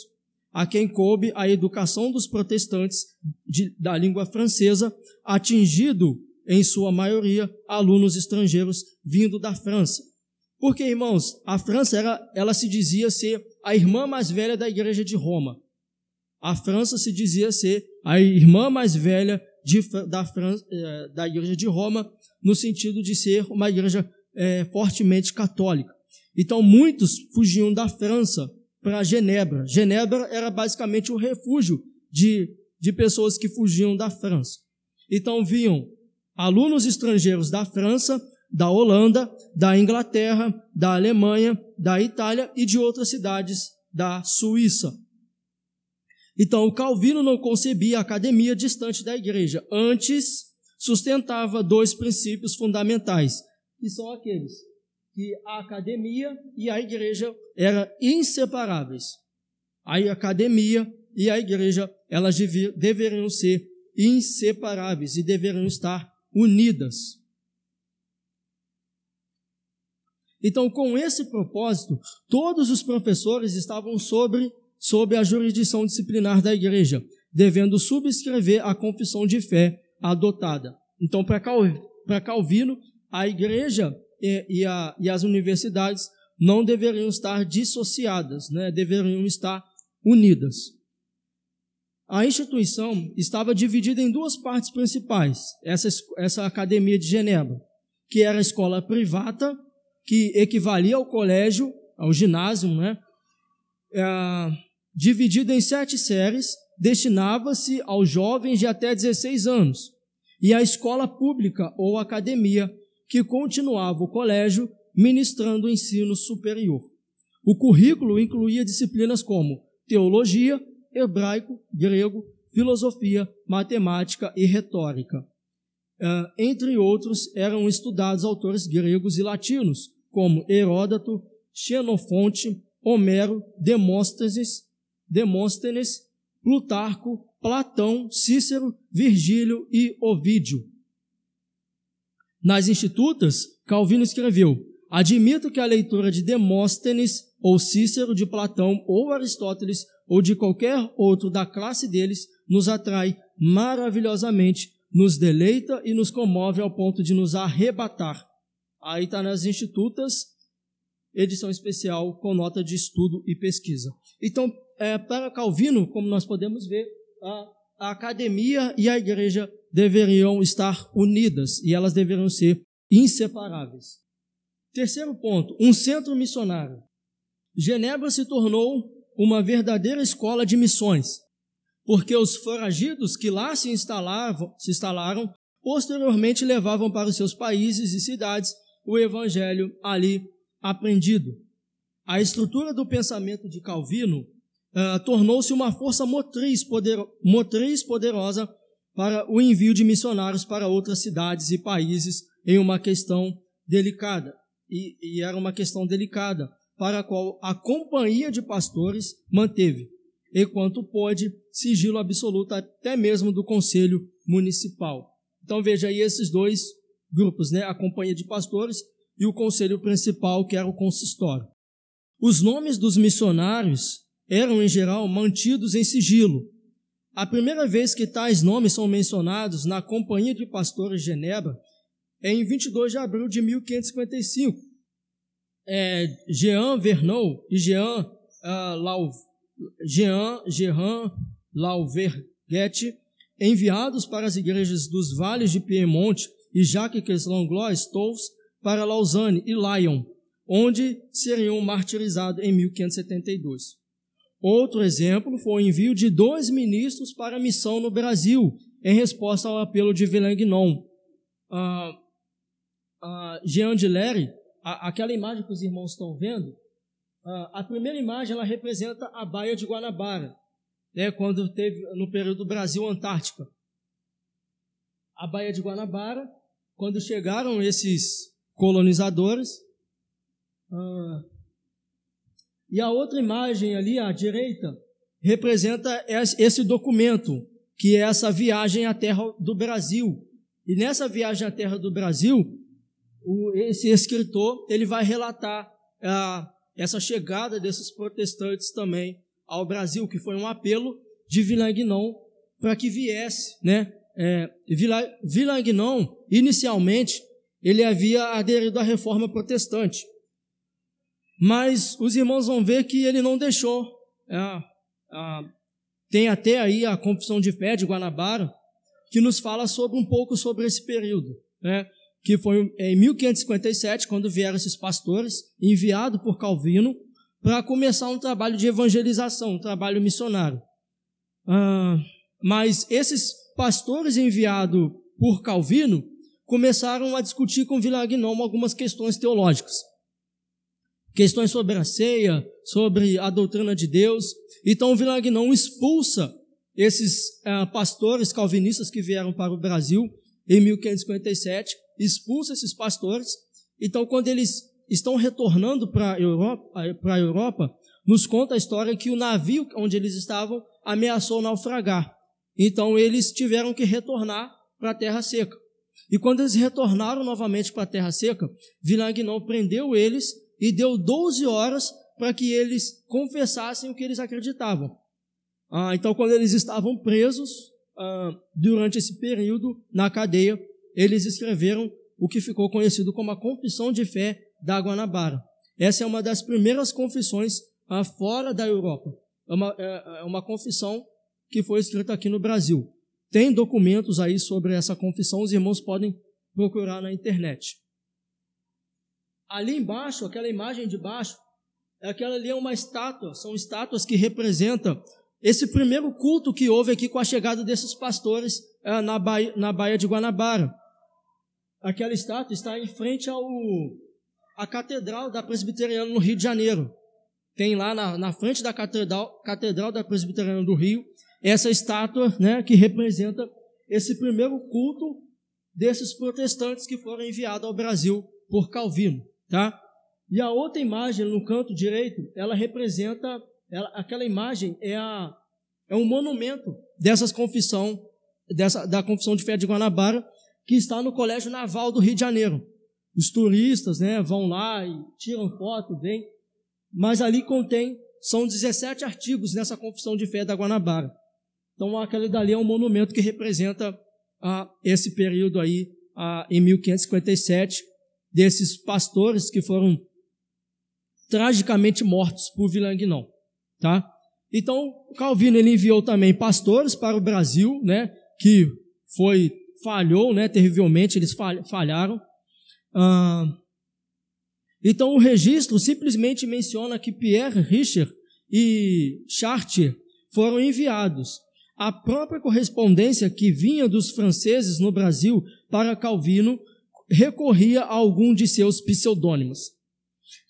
a 0.54 0.68
quem 0.68 0.88
coube 0.88 1.32
a 1.36 1.50
educação 1.50 2.12
dos 2.12 2.28
protestantes 2.28 3.08
de, 3.44 3.76
da 3.80 3.98
língua 3.98 4.24
francesa, 4.24 4.96
atingido, 5.26 6.22
em 6.48 6.64
sua 6.64 6.92
maioria, 6.92 7.50
alunos 7.68 8.16
estrangeiros 8.16 8.84
vindo 9.04 9.40
da 9.40 9.56
França. 9.56 10.04
Porque, 10.60 10.84
irmãos, 10.84 11.42
a 11.44 11.58
França 11.58 11.98
era, 11.98 12.32
ela 12.36 12.54
se 12.54 12.70
dizia 12.70 13.10
ser 13.10 13.44
a 13.66 13.76
irmã 13.76 14.06
mais 14.06 14.30
velha 14.30 14.56
da 14.56 14.70
igreja 14.70 15.04
de 15.04 15.16
Roma. 15.16 15.60
A 16.40 16.56
França 16.56 17.00
se 17.00 17.12
dizia 17.12 17.52
ser 17.52 17.84
a 18.06 18.22
irmã 18.22 18.70
mais 18.70 18.96
velha 18.96 19.42
de, 19.66 19.82
da, 20.08 20.24
França, 20.24 20.64
eh, 20.72 21.08
da 21.16 21.28
igreja 21.28 21.56
de 21.56 21.66
Roma, 21.66 22.08
no 22.44 22.54
sentido 22.54 23.02
de 23.02 23.16
ser 23.16 23.44
uma 23.52 23.72
igreja 23.72 24.08
é, 24.36 24.66
fortemente 24.66 25.34
católica. 25.34 25.94
Então, 26.38 26.62
muitos 26.62 27.18
fugiam 27.34 27.74
da 27.74 27.88
França 27.88 28.50
para 28.82 29.04
Genebra. 29.04 29.66
Genebra 29.66 30.28
era 30.32 30.52
basicamente 30.52 31.12
o 31.12 31.18
refúgio 31.18 31.82
de, 32.12 32.48
de 32.80 32.94
pessoas 32.94 33.38
que 33.38 33.50
fugiam 33.50 33.98
da 33.98 34.10
França. 34.12 34.60
Então 35.12 35.44
vinham 35.44 35.88
alunos 36.36 36.86
estrangeiros 36.86 37.50
da 37.50 37.66
França, 37.66 38.22
da 38.52 38.70
Holanda, 38.70 39.30
da 39.56 39.78
Inglaterra, 39.78 40.54
da 40.74 40.94
Alemanha, 40.96 41.60
da 41.78 42.02
Itália 42.02 42.52
e 42.56 42.66
de 42.66 42.78
outras 42.78 43.10
cidades 43.10 43.70
da 43.92 44.24
Suíça. 44.24 44.94
Então, 46.38 46.72
Calvino 46.72 47.24
não 47.24 47.38
concebia 47.38 47.98
a 47.98 48.02
academia 48.02 48.56
distante 48.56 49.04
da 49.04 49.16
igreja. 49.16 49.66
Antes, 49.72 50.44
sustentava 50.78 51.64
dois 51.64 51.94
princípios 51.94 52.56
fundamentais, 52.56 53.42
que 53.80 53.90
são 53.90 54.12
aqueles 54.12 54.54
que 55.16 55.34
a 55.46 55.60
academia 55.60 56.38
e 56.58 56.70
a 56.70 56.80
igreja 56.80 57.34
eram 57.58 57.90
inseparáveis. 58.02 59.06
A 59.86 59.98
academia 60.12 60.86
e 61.16 61.30
a 61.30 61.40
igreja, 61.40 61.90
elas 62.10 62.38
deveriam 62.76 63.30
ser 63.30 63.66
inseparáveis 63.98 65.16
e 65.16 65.24
deveriam 65.24 65.66
estar 65.66 66.12
unidas. 66.34 67.24
Então, 70.44 70.70
com 70.70 70.98
esse 70.98 71.32
propósito, 71.32 71.98
todos 72.28 72.70
os 72.70 72.84
professores 72.84 73.56
estavam 73.56 73.98
sobre, 73.98 74.52
sob 74.78 75.16
a 75.16 75.24
jurisdição 75.24 75.86
disciplinar 75.86 76.42
da 76.42 76.54
igreja, 76.54 77.02
devendo 77.32 77.80
subscrever 77.80 78.64
a 78.66 78.76
confissão 78.76 79.26
de 79.26 79.40
fé 79.40 79.82
adotada. 80.02 80.78
Então, 81.02 81.24
para 81.24 82.22
Calvino, 82.22 82.78
a 83.20 83.28
igreja 83.28 83.96
e, 84.22 84.46
e, 84.50 84.66
a, 84.66 84.96
e 85.00 85.10
as 85.10 85.24
universidades 85.24 86.10
não 86.40 86.64
deveriam 86.64 87.08
estar 87.08 87.46
dissociadas, 87.46 88.50
né? 88.50 88.72
deveriam 88.72 89.26
estar 89.26 89.64
unidas. 90.04 90.56
A 92.08 92.26
instituição 92.26 93.12
estava 93.18 93.56
dividida 93.56 94.02
em 94.02 94.12
duas 94.12 94.38
partes 94.38 94.70
principais. 94.70 95.40
Essa, 95.64 95.88
essa 96.18 96.46
academia 96.46 97.00
de 97.00 97.08
Genebra, 97.08 97.60
que 98.10 98.22
era 98.22 98.38
a 98.38 98.42
escola 98.42 98.82
privada, 98.86 99.58
que 100.06 100.32
equivalia 100.36 100.98
ao 100.98 101.06
colégio, 101.08 101.74
ao 101.98 102.14
ginásio, 102.14 102.70
né? 102.76 102.98
É, 103.92 104.04
dividida 104.94 105.56
em 105.56 105.62
sete 105.62 105.98
séries, 105.98 106.54
destinava-se 106.78 107.82
aos 107.86 108.08
jovens 108.08 108.60
de 108.60 108.68
até 108.68 108.94
16 108.94 109.48
anos. 109.48 109.92
E 110.40 110.54
a 110.54 110.62
escola 110.62 111.08
pública 111.08 111.74
ou 111.78 111.98
academia 111.98 112.70
que 113.08 113.24
continuava 113.24 114.04
o 114.04 114.08
colégio 114.08 114.70
ministrando 114.96 115.68
o 115.68 115.70
ensino 115.70 116.16
superior. 116.16 116.82
O 117.44 117.56
currículo 117.56 118.20
incluía 118.20 118.66
disciplinas 118.66 119.22
como 119.22 119.64
teologia, 119.88 120.60
hebraico, 120.94 121.62
grego, 121.72 122.26
filosofia, 122.52 123.30
matemática 123.48 124.34
e 124.36 124.46
retórica. 124.46 125.20
Uh, 126.00 126.28
entre 126.38 126.78
outros, 126.78 127.34
eram 127.36 127.68
estudados 127.68 128.24
autores 128.24 128.66
gregos 128.66 129.18
e 129.18 129.24
latinos, 129.24 129.92
como 130.10 130.46
Heródoto, 130.50 131.24
Xenofonte, 131.54 132.62
Homero, 132.84 133.44
Demóstenes, 133.58 134.64
Demóstenes, 135.08 136.02
Plutarco, 136.42 137.26
Platão, 137.42 138.10
Cícero, 138.12 138.76
Virgílio 138.92 139.68
e 139.72 139.98
Ovídio. 140.02 140.66
Nas 142.46 142.68
Institutas, 142.68 143.48
Calvino 143.66 144.04
escreveu: 144.04 144.56
Admito 144.92 145.50
que 145.50 145.60
a 145.60 145.66
leitura 145.66 146.12
de 146.12 146.22
Demóstenes, 146.22 147.24
ou 147.42 147.58
Cícero, 147.58 148.14
de 148.14 148.24
Platão, 148.24 148.86
ou 148.88 149.12
Aristóteles, 149.12 149.84
ou 150.08 150.22
de 150.22 150.36
qualquer 150.36 150.78
outro 150.96 151.32
da 151.32 151.44
classe 151.44 151.88
deles, 151.90 152.28
nos 152.48 152.70
atrai 152.70 153.18
maravilhosamente, 153.36 154.70
nos 154.94 155.18
deleita 155.18 155.82
e 155.84 155.96
nos 155.96 156.12
comove 156.12 156.62
ao 156.62 156.70
ponto 156.70 157.02
de 157.02 157.16
nos 157.16 157.34
arrebatar. 157.34 158.24
Aí 158.84 159.06
está 159.06 159.24
nas 159.24 159.44
Institutas, 159.44 160.28
edição 161.16 161.50
especial 161.50 162.20
com 162.20 162.36
nota 162.36 162.64
de 162.64 162.76
estudo 162.76 163.24
e 163.26 163.36
pesquisa. 163.36 163.92
Então, 164.22 164.54
é, 164.78 165.00
para 165.00 165.32
Calvino, 165.32 165.88
como 165.88 166.08
nós 166.08 166.28
podemos 166.28 166.68
ver, 166.68 166.86
a, 167.24 167.55
a 167.78 167.92
academia 167.92 168.74
e 168.78 168.88
a 168.90 168.98
igreja 168.98 169.52
deveriam 169.72 170.42
estar 170.42 170.90
unidas 170.96 171.62
e 171.64 171.74
elas 171.74 171.94
deveriam 171.94 172.30
ser 172.30 172.62
inseparáveis. 172.90 174.00
Terceiro 174.74 175.16
ponto, 175.16 175.56
um 175.60 175.74
centro 175.74 176.16
missionário. 176.16 176.82
Genebra 177.56 178.10
se 178.10 178.26
tornou 178.26 178.92
uma 179.18 179.42
verdadeira 179.42 180.02
escola 180.02 180.46
de 180.46 180.58
missões, 180.58 181.20
porque 181.86 182.16
os 182.16 182.36
foragidos 182.38 183.16
que 183.16 183.30
lá 183.30 183.56
se 183.56 183.70
instalavam, 183.70 184.54
se 184.58 184.72
instalaram, 184.72 185.34
posteriormente 185.62 186.44
levavam 186.44 186.92
para 186.92 187.08
os 187.08 187.16
seus 187.16 187.34
países 187.34 187.94
e 187.94 188.00
cidades 188.00 188.54
o 188.86 188.98
evangelho 188.98 189.76
ali 189.84 190.24
aprendido. 190.62 191.32
A 192.06 192.22
estrutura 192.22 192.74
do 192.74 192.86
pensamento 192.86 193.50
de 193.50 193.62
Calvino 193.62 194.28
uh, 194.76 195.04
tornou-se 195.04 195.54
uma 195.54 195.72
força 195.72 196.06
motriz, 196.06 196.64
poder, 196.64 197.00
motriz 197.24 197.84
poderosa 197.84 198.48
para 198.94 199.30
o 199.32 199.42
envio 199.42 199.74
de 199.74 199.84
missionários 199.84 200.46
para 200.46 200.68
outras 200.68 201.02
cidades 201.02 201.52
e 201.52 201.58
países 201.58 202.24
em 202.46 202.58
uma 202.58 202.80
questão 202.80 203.34
delicada. 203.68 204.34
E, 204.70 204.96
e, 205.02 205.22
era 205.22 205.38
uma 205.38 205.54
questão 205.54 205.86
delicada, 205.86 206.50
para 206.78 207.00
a 207.00 207.04
qual 207.04 207.40
a 207.42 207.54
companhia 207.54 208.32
de 208.32 208.42
pastores 208.42 209.14
manteve, 209.32 209.88
enquanto 210.34 210.84
pôde, 210.84 211.32
sigilo 211.52 211.98
absoluto 211.98 212.54
até 212.54 212.98
mesmo 212.98 213.32
do 213.32 213.44
conselho 213.44 214.02
municipal. 214.28 215.10
Então 215.44 215.62
veja 215.62 215.88
aí 215.88 216.02
esses 216.02 216.32
dois 216.32 216.62
grupos, 217.12 217.52
né? 217.52 217.64
a 217.64 217.76
companhia 217.76 218.16
de 218.16 218.26
pastores 218.26 218.78
e 219.18 219.26
o 219.26 219.34
conselho 219.34 219.80
principal, 219.80 220.46
que 220.46 220.58
era 220.58 220.68
o 220.68 220.76
consistório. 220.76 221.48
Os 222.20 222.42
nomes 222.42 222.78
dos 222.78 222.98
missionários 222.98 224.05
eram, 224.30 224.62
em 224.62 224.68
geral, 224.68 225.08
mantidos 225.08 225.76
em 225.76 225.84
sigilo, 225.84 226.50
a 227.16 227.26
primeira 227.26 227.66
vez 227.66 227.96
que 227.96 228.06
tais 228.06 228.42
nomes 228.42 228.74
são 228.74 228.88
mencionados 228.88 229.64
na 229.64 229.82
Companhia 229.82 230.36
de 230.36 230.46
Pastores 230.46 231.02
de 231.02 231.08
Genebra 231.08 231.58
é 232.22 232.34
em 232.34 232.44
22 232.44 232.92
de 232.92 232.98
abril 232.98 233.30
de 233.30 233.42
1555. 233.42 234.60
É, 235.66 236.08
Jean 236.28 236.78
Vernon 236.78 237.40
e 237.50 237.58
Jean, 237.58 238.02
uh, 238.02 238.76
Lau, 238.76 239.10
Jean, 239.86 240.44
Jean 240.48 241.12
Lauverguet, 241.54 242.94
enviados 243.40 244.06
para 244.06 244.28
as 244.28 244.36
igrejas 244.36 244.90
dos 244.90 245.16
vales 245.16 245.52
de 245.52 245.62
Piemonte 245.62 246.28
e 246.54 246.64
Jacques 246.64 247.26
Langlois 247.26 247.86
Touves 247.86 248.24
para 248.62 248.84
Lausanne 248.84 249.42
e 249.46 249.54
Lyon, 249.54 250.04
onde 250.48 251.02
seriam 251.14 251.62
martirizados 251.62 252.44
em 252.44 252.52
1572. 252.52 253.85
Outro 254.48 254.84
exemplo 254.84 255.40
foi 255.40 255.64
o 255.64 255.68
envio 255.68 255.96
de 255.96 256.08
dois 256.08 256.52
ministros 256.52 257.12
para 257.12 257.38
a 257.38 257.40
missão 257.40 257.80
no 257.80 257.90
Brasil, 257.90 258.56
em 258.84 258.94
resposta 258.94 259.50
ao 259.50 259.58
apelo 259.58 259.92
de 259.92 260.06
Villegnon. 260.06 260.84
Ah, 261.50 262.00
ah, 263.02 263.42
Jean 263.44 263.76
de 263.76 263.88
Lery, 263.88 264.32
aquela 264.64 265.12
imagem 265.12 265.44
que 265.44 265.52
os 265.52 265.64
irmãos 265.64 265.94
estão 265.94 266.16
vendo, 266.16 266.56
a 267.54 267.64
primeira 267.64 267.98
imagem 267.98 268.36
ela 268.36 268.44
representa 268.44 269.08
a 269.16 269.26
Baía 269.26 269.56
de 269.56 269.66
Guanabara, 269.66 270.36
né, 270.94 271.12
quando 271.12 271.52
teve 271.52 271.82
no 271.96 272.12
período 272.12 272.38
do 272.38 272.46
Brasil 272.46 272.88
Antártica. 272.88 273.48
A 275.18 275.26
Baía 275.26 275.52
de 275.52 275.62
Guanabara, 275.62 276.24
quando 276.76 277.02
chegaram 277.02 277.64
esses 277.64 278.32
colonizadores, 278.54 279.50
ah, 280.72 281.24
e 282.70 282.82
a 282.82 282.90
outra 282.90 283.20
imagem 283.20 283.76
ali 283.76 284.00
à 284.00 284.12
direita 284.12 284.76
representa 285.22 286.06
esse 286.08 286.64
documento, 286.64 287.48
que 287.78 287.96
é 287.96 288.00
essa 288.00 288.32
viagem 288.32 288.86
à 288.86 288.94
terra 288.94 289.24
do 289.40 289.56
Brasil. 289.56 290.24
E 290.68 290.76
nessa 290.76 291.08
viagem 291.08 291.48
à 291.48 291.52
terra 291.52 291.78
do 291.78 291.92
Brasil, 291.92 292.46
esse 293.56 293.90
escritor 293.90 294.66
ele 294.70 294.86
vai 294.86 295.04
relatar 295.04 295.72
essa 296.78 297.00
chegada 297.00 297.60
desses 297.60 297.92
protestantes 297.92 298.72
também 298.72 299.20
ao 299.48 299.66
Brasil, 299.66 300.08
que 300.08 300.20
foi 300.20 300.36
um 300.36 300.48
apelo 300.48 301.00
de 301.28 301.42
Villagnon 301.42 302.14
para 302.60 302.76
que 302.76 302.90
viesse, 302.90 303.56
né? 303.64 303.92
É, 304.18 304.50
inicialmente, 306.32 307.22
ele 307.62 307.84
havia 307.84 308.24
aderido 308.30 308.80
à 308.80 308.84
reforma 308.84 309.32
protestante, 309.32 310.06
mas 311.40 311.98
os 312.00 312.16
irmãos 312.16 312.48
vão 312.48 312.64
ver 312.64 312.84
que 312.86 313.04
ele 313.04 313.22
não 313.22 313.38
deixou. 313.38 313.92
É, 314.30 314.38
é, 314.38 315.46
tem 316.10 316.28
até 316.28 316.60
aí 316.60 316.86
a 316.86 316.96
Confissão 316.96 317.42
de 317.42 317.52
Fé 317.52 317.76
de 317.76 317.86
Guanabara, 317.86 318.54
que 319.10 319.22
nos 319.22 319.40
fala 319.40 319.68
sobre 319.68 319.98
um 319.98 320.06
pouco 320.06 320.36
sobre 320.36 320.66
esse 320.66 320.86
período, 320.86 321.36
né? 321.62 321.88
que 322.26 322.40
foi 322.40 322.74
em 322.80 322.96
1557, 322.96 324.08
quando 324.08 324.30
vieram 324.30 324.56
esses 324.56 324.76
pastores, 324.76 325.44
enviados 325.62 326.20
por 326.22 326.40
Calvino, 326.40 326.96
para 327.42 327.62
começar 327.62 328.10
um 328.10 328.18
trabalho 328.18 328.58
de 328.58 328.66
evangelização, 328.66 329.54
um 329.54 329.60
trabalho 329.60 330.02
missionário. 330.02 330.60
Ah, 331.48 332.00
mas 332.42 332.88
esses 332.90 333.32
pastores 333.56 334.18
enviados 334.18 334.92
por 335.20 335.44
Calvino 335.44 336.04
começaram 336.46 337.16
a 337.16 337.22
discutir 337.22 337.66
com 337.66 337.80
Villagnon 337.80 338.42
algumas 338.42 338.74
questões 338.74 339.18
teológicas. 339.18 339.84
Questões 341.16 341.50
sobre 341.52 341.76
a 341.76 341.84
ceia, 341.84 342.46
sobre 342.66 343.18
a 343.18 343.30
doutrina 343.30 343.76
de 343.76 343.88
Deus. 343.88 344.26
Então 344.66 344.96
Villagnon 344.96 345.54
expulsa 345.54 346.34
esses 346.76 347.42
ah, 347.46 347.66
pastores 347.66 348.34
calvinistas 348.34 348.90
que 348.90 349.02
vieram 349.02 349.32
para 349.32 349.54
o 349.54 349.60
Brasil 349.60 350.04
em 350.48 350.60
1557 350.60 351.76
expulsa 352.00 352.54
esses 352.54 352.74
pastores. 352.74 353.30
Então, 353.80 354.06
quando 354.06 354.28
eles 354.28 354.64
estão 354.90 355.16
retornando 355.16 355.92
para 355.92 356.14
a 356.14 356.20
Europa, 356.20 356.70
a 356.76 357.20
Europa, 357.20 357.74
nos 358.06 358.28
conta 358.28 358.54
a 358.54 358.58
história 358.58 358.96
que 358.96 359.10
o 359.10 359.16
navio 359.16 359.68
onde 359.76 359.98
eles 359.98 360.16
estavam 360.16 360.64
ameaçou 360.86 361.42
naufragar. 361.42 362.14
Então, 362.58 362.98
eles 362.98 363.32
tiveram 363.32 363.74
que 363.74 363.84
retornar 363.84 364.52
para 364.80 364.92
a 364.92 364.96
terra 364.96 365.22
seca. 365.22 365.56
E 366.12 366.20
quando 366.20 366.42
eles 366.42 366.54
retornaram 366.54 367.24
novamente 367.24 367.74
para 367.74 367.84
a 367.84 367.88
terra 367.88 368.12
seca, 368.12 368.48
Villagnon 368.82 369.42
prendeu 369.42 369.96
eles 369.96 370.34
e 370.60 370.72
deu 370.72 370.98
12 370.98 371.46
horas 371.46 371.92
para 372.18 372.34
que 372.34 372.52
eles 372.52 373.04
confessassem 373.08 373.90
o 373.90 373.96
que 373.96 374.04
eles 374.04 374.20
acreditavam. 374.20 374.98
Ah, 375.70 375.94
então, 375.94 376.14
quando 376.14 376.32
eles 376.32 376.54
estavam 376.54 376.98
presos, 376.98 377.72
ah, 377.98 378.32
durante 378.56 378.98
esse 378.98 379.20
período 379.20 379.82
na 379.92 380.10
cadeia, 380.10 380.60
eles 380.96 381.26
escreveram 381.26 381.92
o 382.18 382.28
que 382.28 382.40
ficou 382.40 382.70
conhecido 382.70 383.12
como 383.12 383.32
a 383.32 383.40
Confissão 383.40 383.92
de 383.92 384.06
Fé 384.06 384.40
da 384.62 384.80
Guanabara. 384.80 385.42
Essa 385.78 386.04
é 386.04 386.08
uma 386.08 386.24
das 386.24 386.42
primeiras 386.42 386.92
confissões 386.92 387.60
ah, 387.90 388.04
fora 388.04 388.54
da 388.54 388.66
Europa. 388.66 389.14
É 389.48 389.54
uma, 389.54 389.76
é, 389.78 390.20
é 390.22 390.24
uma 390.24 390.42
confissão 390.42 391.06
que 391.50 391.62
foi 391.62 391.80
escrita 391.80 392.14
aqui 392.14 392.30
no 392.30 392.40
Brasil. 392.40 392.92
Tem 393.30 393.52
documentos 393.52 394.20
aí 394.20 394.40
sobre 394.40 394.74
essa 394.74 394.96
confissão, 394.96 395.42
os 395.42 395.52
irmãos 395.52 395.82
podem 395.82 396.18
procurar 396.54 397.02
na 397.02 397.12
internet. 397.12 397.78
Ali 399.50 399.78
embaixo, 399.78 400.26
aquela 400.26 400.48
imagem 400.48 400.88
de 400.88 400.98
baixo, 400.98 401.38
aquela 402.02 402.36
ali 402.36 402.50
é 402.50 402.56
uma 402.56 402.74
estátua, 402.74 403.34
são 403.34 403.54
estátuas 403.54 404.06
que 404.06 404.16
representam 404.16 405.02
esse 405.42 405.72
primeiro 405.72 406.12
culto 406.14 406.54
que 406.54 406.70
houve 406.70 406.92
aqui 406.92 407.08
com 407.08 407.20
a 407.20 407.24
chegada 407.24 407.64
desses 407.64 407.94
pastores 407.94 408.62
é, 408.84 409.02
na, 409.02 409.20
Baía, 409.20 409.54
na 409.56 409.72
Baía 409.72 409.98
de 409.98 410.08
Guanabara 410.08 410.74
aquela 411.86 412.14
estátua 412.14 412.52
está 412.52 412.80
em 412.80 412.88
frente 412.88 413.30
ao 413.30 413.44
a 414.58 414.66
Catedral 414.66 415.30
da 415.30 415.44
Presbiteriana 415.44 416.12
no 416.12 416.18
Rio 416.18 416.36
de 416.36 416.42
Janeiro. 416.42 416.92
Tem 417.56 417.76
lá 417.76 417.94
na, 417.94 418.18
na 418.18 418.34
frente 418.34 418.64
da 418.64 418.74
Catedral, 418.74 419.42
Catedral 419.44 419.92
da 419.92 420.04
Presbiteriana 420.04 420.64
do 420.64 420.74
Rio 420.74 421.04
essa 421.44 421.70
estátua 421.70 422.36
né, 422.40 422.64
que 422.64 422.74
representa 422.74 423.48
esse 423.88 424.18
primeiro 424.18 424.60
culto 424.70 425.22
desses 425.76 426.18
protestantes 426.18 426.88
que 426.88 426.98
foram 426.98 427.24
enviados 427.24 427.68
ao 427.68 427.76
Brasil 427.76 428.24
por 428.50 428.70
Calvino. 428.70 429.24
Tá? 429.50 429.80
E 430.30 430.42
a 430.42 430.50
outra 430.50 430.82
imagem 430.82 431.26
no 431.26 431.44
canto 431.46 431.74
direito, 431.74 432.22
ela 432.36 432.56
representa, 432.56 433.42
ela, 433.72 433.88
aquela 433.94 434.26
imagem 434.26 434.78
é, 434.82 434.96
a, 434.96 435.36
é 435.90 435.96
um 435.96 436.06
monumento 436.06 436.76
dessas 437.00 437.32
confissão, 437.32 438.00
dessa, 438.50 438.86
da 438.86 439.04
confissão 439.04 439.36
de 439.36 439.44
fé 439.44 439.56
de 439.56 439.68
Guanabara, 439.68 440.26
que 440.66 440.76
está 440.76 441.02
no 441.02 441.14
Colégio 441.14 441.52
Naval 441.52 441.92
do 441.92 442.00
Rio 442.00 442.16
de 442.16 442.22
Janeiro. 442.22 442.66
Os 443.16 443.30
turistas 443.30 444.00
né, 444.00 444.22
vão 444.22 444.48
lá 444.48 444.86
e 444.86 444.94
tiram 445.18 445.56
foto, 445.58 445.98
vêm. 446.00 446.26
Mas 446.92 447.22
ali 447.22 447.44
contém, 447.44 447.98
são 448.22 448.48
17 448.48 449.06
artigos 449.06 449.54
nessa 449.54 449.78
confissão 449.78 450.18
de 450.18 450.26
fé 450.26 450.44
da 450.44 450.56
Guanabara. 450.56 451.12
Então 451.76 451.98
aquele 451.98 452.28
dali 452.28 452.54
é 452.54 452.58
um 452.58 452.64
monumento 452.64 453.14
que 453.14 453.22
representa 453.22 453.98
ah, 454.42 454.70
esse 454.84 455.14
período 455.14 455.60
aí, 455.60 455.88
ah, 456.16 456.48
em 456.50 456.60
1557, 456.62 457.84
desses 458.36 458.76
pastores 458.76 459.50
que 459.50 459.62
foram 459.62 459.98
tragicamente 461.30 462.04
mortos 462.04 462.50
por 462.54 462.70
Villagnon, 462.70 463.26
tá? 463.80 464.06
Então, 464.54 464.94
Calvino 465.18 465.58
ele 465.58 465.72
enviou 465.72 466.02
também 466.02 466.34
pastores 466.34 466.94
para 466.96 467.16
o 467.16 467.22
Brasil, 467.22 467.82
né, 467.82 468.14
que 468.40 468.68
foi 469.16 469.52
falhou, 469.82 470.34
né, 470.34 470.50
terrivelmente, 470.50 471.18
eles 471.18 471.34
falharam. 471.70 472.20
Ah, 472.94 473.46
então 474.84 475.16
o 475.16 475.20
registro 475.20 475.80
simplesmente 475.80 476.46
menciona 476.46 477.00
que 477.00 477.14
Pierre 477.14 477.62
Richer 477.62 478.12
e 478.52 479.24
Chartier 479.30 479.96
foram 480.34 480.60
enviados. 480.60 481.40
A 481.78 481.92
própria 481.92 482.42
correspondência 482.42 483.30
que 483.30 483.52
vinha 483.52 483.88
dos 483.88 484.12
franceses 484.12 484.80
no 484.80 484.92
Brasil 484.92 485.42
para 485.70 485.96
Calvino 485.96 486.60
recorria 487.10 487.82
a 487.82 487.94
algum 487.94 488.34
de 488.34 488.48
seus 488.48 488.82
pseudônimos. 488.82 489.72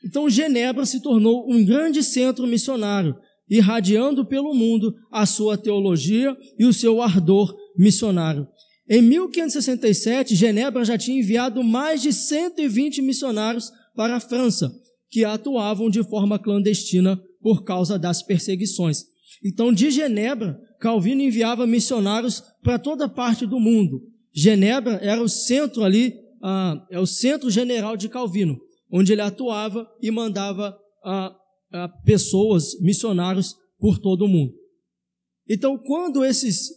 Então 0.03 0.29
Genebra 0.29 0.85
se 0.85 1.01
tornou 1.01 1.51
um 1.51 1.63
grande 1.63 2.03
centro 2.03 2.47
missionário, 2.47 3.15
irradiando 3.49 4.25
pelo 4.25 4.53
mundo 4.53 4.93
a 5.11 5.25
sua 5.25 5.57
teologia 5.57 6.35
e 6.57 6.65
o 6.65 6.73
seu 6.73 7.01
ardor 7.01 7.55
missionário. 7.77 8.47
Em 8.87 9.01
1567, 9.01 10.35
Genebra 10.35 10.85
já 10.85 10.97
tinha 10.97 11.19
enviado 11.19 11.63
mais 11.63 12.01
de 12.01 12.13
120 12.13 13.01
missionários 13.01 13.71
para 13.95 14.15
a 14.15 14.19
França, 14.19 14.71
que 15.09 15.25
atuavam 15.25 15.89
de 15.89 16.03
forma 16.03 16.37
clandestina 16.37 17.19
por 17.41 17.63
causa 17.63 17.97
das 17.97 18.21
perseguições. 18.21 19.03
Então, 19.43 19.73
de 19.73 19.89
Genebra, 19.89 20.59
Calvino 20.79 21.21
enviava 21.21 21.65
missionários 21.65 22.43
para 22.63 22.77
toda 22.77 23.09
parte 23.09 23.45
do 23.45 23.59
mundo. 23.59 24.01
Genebra 24.33 24.99
era 25.01 25.21
o 25.21 25.29
centro 25.29 25.83
ali, 25.83 26.13
ah, 26.47 26.85
é 26.91 26.99
o 26.99 27.07
centro 27.07 27.49
general 27.49 27.97
de 27.97 28.07
Calvino, 28.07 28.59
onde 28.91 29.11
ele 29.11 29.21
atuava 29.21 29.89
e 29.99 30.11
mandava 30.11 30.77
ah, 31.03 31.35
ah, 31.73 31.87
pessoas, 32.05 32.79
missionários 32.79 33.55
por 33.79 33.97
todo 33.97 34.25
o 34.25 34.27
mundo. 34.27 34.53
Então, 35.49 35.75
quando 35.75 36.23
esses 36.23 36.69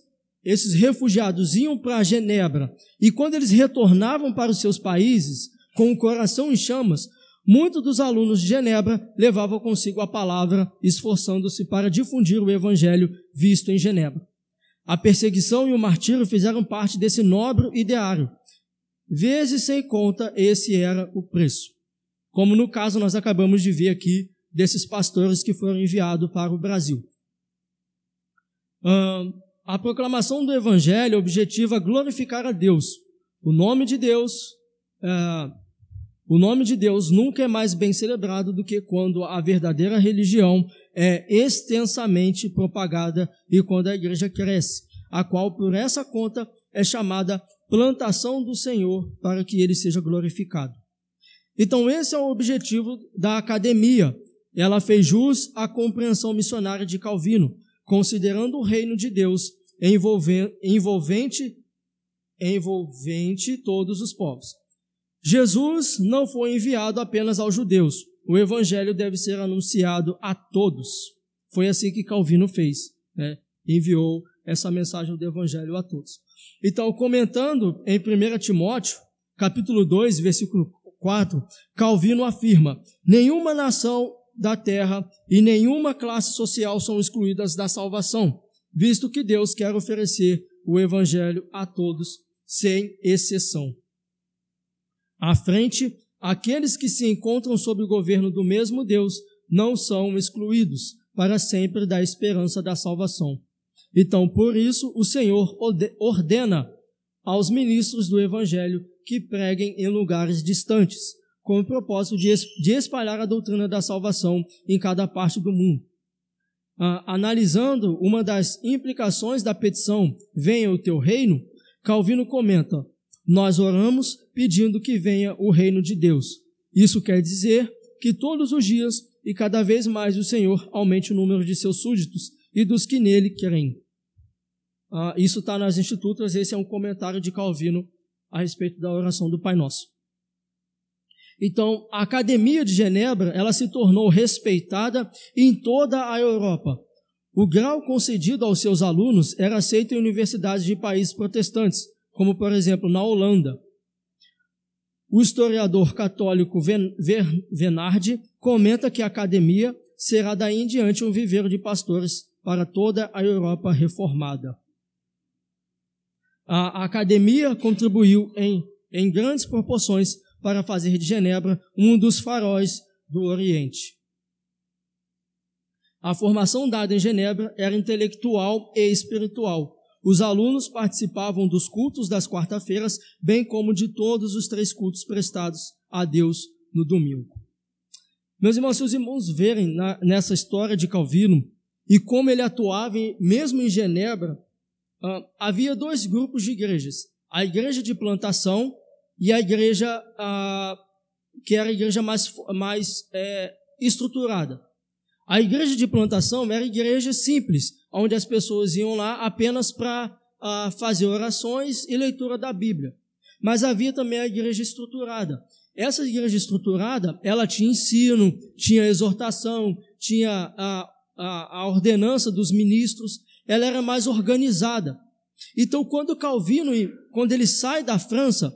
esses 0.42 0.72
refugiados 0.72 1.54
iam 1.54 1.76
para 1.76 2.02
Genebra 2.02 2.72
e 2.98 3.10
quando 3.10 3.34
eles 3.34 3.50
retornavam 3.50 4.32
para 4.32 4.50
os 4.50 4.58
seus 4.58 4.78
países 4.78 5.50
com 5.74 5.92
o 5.92 5.98
coração 5.98 6.50
em 6.50 6.56
chamas, 6.56 7.06
muitos 7.46 7.82
dos 7.82 8.00
alunos 8.00 8.40
de 8.40 8.46
Genebra 8.46 8.98
levavam 9.18 9.60
consigo 9.60 10.00
a 10.00 10.06
palavra, 10.06 10.70
esforçando-se 10.82 11.66
para 11.66 11.90
difundir 11.90 12.42
o 12.42 12.50
evangelho 12.50 13.10
visto 13.34 13.70
em 13.70 13.76
Genebra. 13.76 14.26
A 14.86 14.96
perseguição 14.96 15.68
e 15.68 15.74
o 15.74 15.78
martírio 15.78 16.24
fizeram 16.24 16.64
parte 16.64 16.98
desse 16.98 17.22
nobre 17.22 17.68
ideário. 17.78 18.30
Vezes 19.10 19.64
sem 19.64 19.86
conta, 19.86 20.32
esse 20.36 20.74
era 20.76 21.10
o 21.14 21.22
preço. 21.22 21.70
Como 22.30 22.54
no 22.54 22.70
caso 22.70 22.98
nós 22.98 23.14
acabamos 23.14 23.62
de 23.62 23.72
ver 23.72 23.88
aqui 23.88 24.28
desses 24.52 24.86
pastores 24.86 25.42
que 25.42 25.54
foram 25.54 25.80
enviados 25.80 26.30
para 26.30 26.52
o 26.52 26.58
Brasil. 26.58 27.02
A 29.64 29.78
proclamação 29.78 30.44
do 30.44 30.52
Evangelho 30.52 31.18
objetiva 31.18 31.78
glorificar 31.78 32.46
a 32.46 32.52
Deus, 32.52 32.96
o 33.42 33.52
nome 33.52 33.84
de 33.84 33.98
Deus, 33.98 34.32
é, 35.02 35.50
O 36.30 36.38
nome 36.38 36.62
de 36.62 36.76
Deus 36.76 37.10
nunca 37.10 37.42
é 37.42 37.48
mais 37.48 37.72
bem 37.72 37.90
celebrado 37.90 38.52
do 38.52 38.62
que 38.62 38.82
quando 38.82 39.24
a 39.24 39.40
verdadeira 39.40 39.96
religião 39.98 40.66
é 40.94 41.24
extensamente 41.34 42.50
propagada 42.50 43.30
e 43.50 43.62
quando 43.62 43.86
a 43.86 43.94
igreja 43.94 44.28
cresce, 44.28 44.82
a 45.10 45.24
qual 45.24 45.56
por 45.56 45.74
essa 45.74 46.04
conta 46.04 46.46
é 46.70 46.84
chamada 46.84 47.42
plantação 47.68 48.42
do 48.42 48.54
Senhor 48.54 49.10
para 49.20 49.44
que 49.44 49.60
ele 49.60 49.74
seja 49.74 50.00
glorificado. 50.00 50.74
Então 51.56 51.90
esse 51.90 52.14
é 52.14 52.18
o 52.18 52.30
objetivo 52.30 52.98
da 53.16 53.36
academia. 53.38 54.16
Ela 54.56 54.80
fez 54.80 55.06
jus 55.06 55.52
à 55.54 55.68
compreensão 55.68 56.32
missionária 56.32 56.86
de 56.86 56.98
Calvino, 56.98 57.54
considerando 57.84 58.58
o 58.58 58.62
reino 58.62 58.96
de 58.96 59.10
Deus 59.10 59.52
envolvente 59.80 61.56
envolvente 62.40 63.58
todos 63.58 64.00
os 64.00 64.12
povos. 64.12 64.46
Jesus 65.22 65.98
não 65.98 66.26
foi 66.26 66.54
enviado 66.54 67.00
apenas 67.00 67.40
aos 67.40 67.54
judeus. 67.54 67.96
O 68.26 68.38
evangelho 68.38 68.94
deve 68.94 69.16
ser 69.16 69.38
anunciado 69.40 70.16
a 70.22 70.34
todos. 70.34 70.88
Foi 71.52 71.66
assim 71.66 71.92
que 71.92 72.04
Calvino 72.04 72.46
fez, 72.46 72.90
né? 73.16 73.38
enviou 73.66 74.22
essa 74.46 74.70
mensagem 74.70 75.16
do 75.16 75.24
evangelho 75.24 75.76
a 75.76 75.82
todos. 75.82 76.20
Então, 76.64 76.92
comentando 76.92 77.82
em 77.86 77.98
1 77.98 78.38
Timóteo, 78.38 78.98
capítulo 79.36 79.84
2, 79.84 80.20
versículo 80.20 80.70
4, 80.98 81.42
Calvino 81.74 82.24
afirma: 82.24 82.80
nenhuma 83.06 83.54
nação 83.54 84.12
da 84.36 84.56
terra 84.56 85.08
e 85.28 85.40
nenhuma 85.40 85.94
classe 85.94 86.34
social 86.34 86.78
são 86.80 87.00
excluídas 87.00 87.54
da 87.54 87.68
salvação, 87.68 88.40
visto 88.72 89.10
que 89.10 89.22
Deus 89.22 89.54
quer 89.54 89.74
oferecer 89.74 90.44
o 90.66 90.78
evangelho 90.78 91.48
a 91.52 91.66
todos, 91.66 92.18
sem 92.46 92.96
exceção. 93.02 93.74
À 95.20 95.34
frente, 95.34 95.92
aqueles 96.20 96.76
que 96.76 96.88
se 96.88 97.06
encontram 97.06 97.56
sob 97.56 97.82
o 97.82 97.88
governo 97.88 98.30
do 98.30 98.44
mesmo 98.44 98.84
Deus 98.84 99.14
não 99.48 99.76
são 99.76 100.16
excluídos 100.16 100.94
para 101.14 101.38
sempre 101.38 101.86
da 101.86 102.02
esperança 102.02 102.62
da 102.62 102.76
salvação. 102.76 103.40
Então, 104.00 104.28
por 104.28 104.56
isso, 104.56 104.92
o 104.94 105.02
Senhor 105.02 105.58
ordena 105.98 106.72
aos 107.24 107.50
ministros 107.50 108.08
do 108.08 108.20
Evangelho 108.20 108.80
que 109.04 109.20
preguem 109.20 109.74
em 109.76 109.88
lugares 109.88 110.40
distantes, 110.40 111.00
com 111.42 111.58
o 111.58 111.66
propósito 111.66 112.16
de 112.16 112.70
espalhar 112.70 113.18
a 113.18 113.26
doutrina 113.26 113.66
da 113.66 113.82
salvação 113.82 114.44
em 114.68 114.78
cada 114.78 115.08
parte 115.08 115.40
do 115.40 115.50
mundo. 115.50 115.82
Ah, 116.78 117.12
analisando 117.12 117.98
uma 118.00 118.22
das 118.22 118.62
implicações 118.62 119.42
da 119.42 119.52
petição, 119.52 120.16
venha 120.32 120.70
o 120.70 120.78
teu 120.78 120.98
reino, 120.98 121.44
Calvino 121.82 122.24
comenta, 122.24 122.86
nós 123.26 123.58
oramos 123.58 124.16
pedindo 124.32 124.80
que 124.80 124.96
venha 124.96 125.34
o 125.40 125.50
reino 125.50 125.82
de 125.82 125.96
Deus. 125.96 126.36
Isso 126.72 127.02
quer 127.02 127.20
dizer 127.20 127.68
que 128.00 128.14
todos 128.14 128.52
os 128.52 128.64
dias 128.64 129.02
e 129.24 129.34
cada 129.34 129.64
vez 129.64 129.88
mais 129.88 130.16
o 130.16 130.22
Senhor 130.22 130.68
aumente 130.72 131.12
o 131.12 131.16
número 131.16 131.44
de 131.44 131.56
seus 131.56 131.82
súditos 131.82 132.30
e 132.54 132.64
dos 132.64 132.86
que 132.86 133.00
nele 133.00 133.30
creem. 133.30 133.87
Ah, 134.90 135.14
isso 135.16 135.40
está 135.40 135.58
nas 135.58 135.76
Institutas, 135.78 136.34
esse 136.34 136.54
é 136.54 136.56
um 136.56 136.64
comentário 136.64 137.20
de 137.20 137.30
Calvino 137.30 137.86
a 138.30 138.40
respeito 138.40 138.80
da 138.80 138.92
oração 138.92 139.28
do 139.28 139.40
Pai 139.40 139.54
Nosso. 139.54 139.86
Então, 141.40 141.86
a 141.92 142.02
Academia 142.02 142.64
de 142.64 142.72
Genebra, 142.72 143.30
ela 143.30 143.52
se 143.52 143.70
tornou 143.70 144.08
respeitada 144.08 145.08
em 145.36 145.54
toda 145.60 146.10
a 146.12 146.18
Europa. 146.18 146.76
O 147.32 147.46
grau 147.46 147.80
concedido 147.82 148.44
aos 148.44 148.60
seus 148.60 148.82
alunos 148.82 149.38
era 149.38 149.56
aceito 149.56 149.94
em 149.94 149.98
universidades 149.98 150.64
de 150.64 150.74
países 150.74 151.14
protestantes, 151.14 151.86
como 152.10 152.36
por 152.36 152.52
exemplo 152.52 152.88
na 152.90 153.02
Holanda. 153.02 153.56
O 155.10 155.22
historiador 155.22 155.94
católico 155.94 156.60
Venardi 157.52 158.20
comenta 158.38 158.90
que 158.90 159.02
a 159.02 159.06
academia 159.06 159.74
será 159.96 160.34
daí 160.34 160.62
em 160.62 160.66
diante 160.66 161.04
um 161.04 161.12
viveiro 161.12 161.48
de 161.48 161.58
pastores 161.58 162.24
para 162.42 162.66
toda 162.66 163.10
a 163.14 163.22
Europa 163.22 163.72
reformada. 163.72 164.56
A 166.48 166.84
academia 166.84 167.54
contribuiu 167.54 168.32
em, 168.34 168.64
em 168.90 169.12
grandes 169.12 169.44
proporções 169.44 170.14
para 170.40 170.62
fazer 170.62 170.96
de 170.96 171.04
Genebra 171.04 171.60
um 171.76 171.98
dos 171.98 172.18
faróis 172.18 172.80
do 173.08 173.22
Oriente. 173.22 173.96
A 176.00 176.14
formação 176.14 176.68
dada 176.68 176.94
em 176.94 176.98
Genebra 176.98 177.54
era 177.58 177.76
intelectual 177.76 178.72
e 178.74 178.90
espiritual, 178.90 179.78
os 180.02 180.20
alunos 180.20 180.68
participavam 180.68 181.48
dos 181.48 181.68
cultos 181.68 182.08
das 182.08 182.26
quarta-feiras, 182.26 182.98
bem 183.20 183.44
como 183.44 183.74
de 183.74 183.88
todos 183.88 184.34
os 184.34 184.46
três 184.46 184.72
cultos 184.72 185.04
prestados 185.04 185.74
a 185.90 186.04
Deus 186.04 186.46
no 186.72 186.84
domingo. 186.84 187.28
Meus 188.40 188.56
irmãos, 188.56 188.76
se 188.76 188.82
os 188.82 188.94
irmãos 188.94 189.28
verem 189.28 189.74
na, 189.74 189.98
nessa 190.00 190.32
história 190.32 190.76
de 190.76 190.86
Calvino 190.86 191.42
e 191.88 191.98
como 191.98 192.30
ele 192.30 192.42
atuava 192.42 192.96
em, 192.96 193.16
mesmo 193.18 193.60
em 193.60 193.68
Genebra, 193.68 194.38
havia 195.38 195.74
dois 195.74 196.06
grupos 196.06 196.42
de 196.42 196.52
igrejas: 196.52 197.06
a 197.30 197.44
igreja 197.44 197.82
de 197.82 197.94
plantação 197.94 198.74
e 199.18 199.32
a 199.32 199.40
igreja 199.40 200.02
que 201.44 201.54
era 201.54 201.70
a 201.70 201.72
igreja 201.72 202.02
mais, 202.02 202.32
mais 202.54 203.04
é, 203.12 203.54
estruturada. 203.80 204.60
A 205.26 205.40
igreja 205.40 205.76
de 205.76 205.86
plantação 205.86 206.50
era 206.50 206.64
igreja 206.64 207.12
simples, 207.12 207.74
onde 207.92 208.14
as 208.14 208.24
pessoas 208.24 208.76
iam 208.76 208.94
lá 208.94 209.24
apenas 209.24 209.70
para 209.70 210.18
fazer 210.78 211.06
orações 211.06 211.86
e 211.88 211.96
leitura 211.96 212.38
da 212.38 212.52
Bíblia. 212.52 212.94
Mas 213.40 213.62
havia 213.62 213.92
também 213.92 214.18
a 214.18 214.26
igreja 214.26 214.62
estruturada. 214.62 215.42
Essa 215.76 216.06
igreja 216.06 216.36
estruturada, 216.36 217.20
ela 217.22 217.46
tinha 217.46 217.70
ensino, 217.70 218.36
tinha 218.56 218.86
exortação, 218.86 219.76
tinha 219.98 220.52
a, 220.56 220.90
a, 221.16 221.58
a 221.58 221.68
ordenança 221.68 222.32
dos 222.32 222.50
ministros, 222.50 223.20
ela 223.48 223.66
era 223.66 223.82
mais 223.82 224.06
organizada. 224.06 224.96
Então, 225.56 225.84
quando 225.84 226.16
Calvino, 226.16 226.72
quando 227.10 227.32
ele 227.32 227.46
sai 227.46 227.82
da 227.82 227.98
França, 227.98 228.52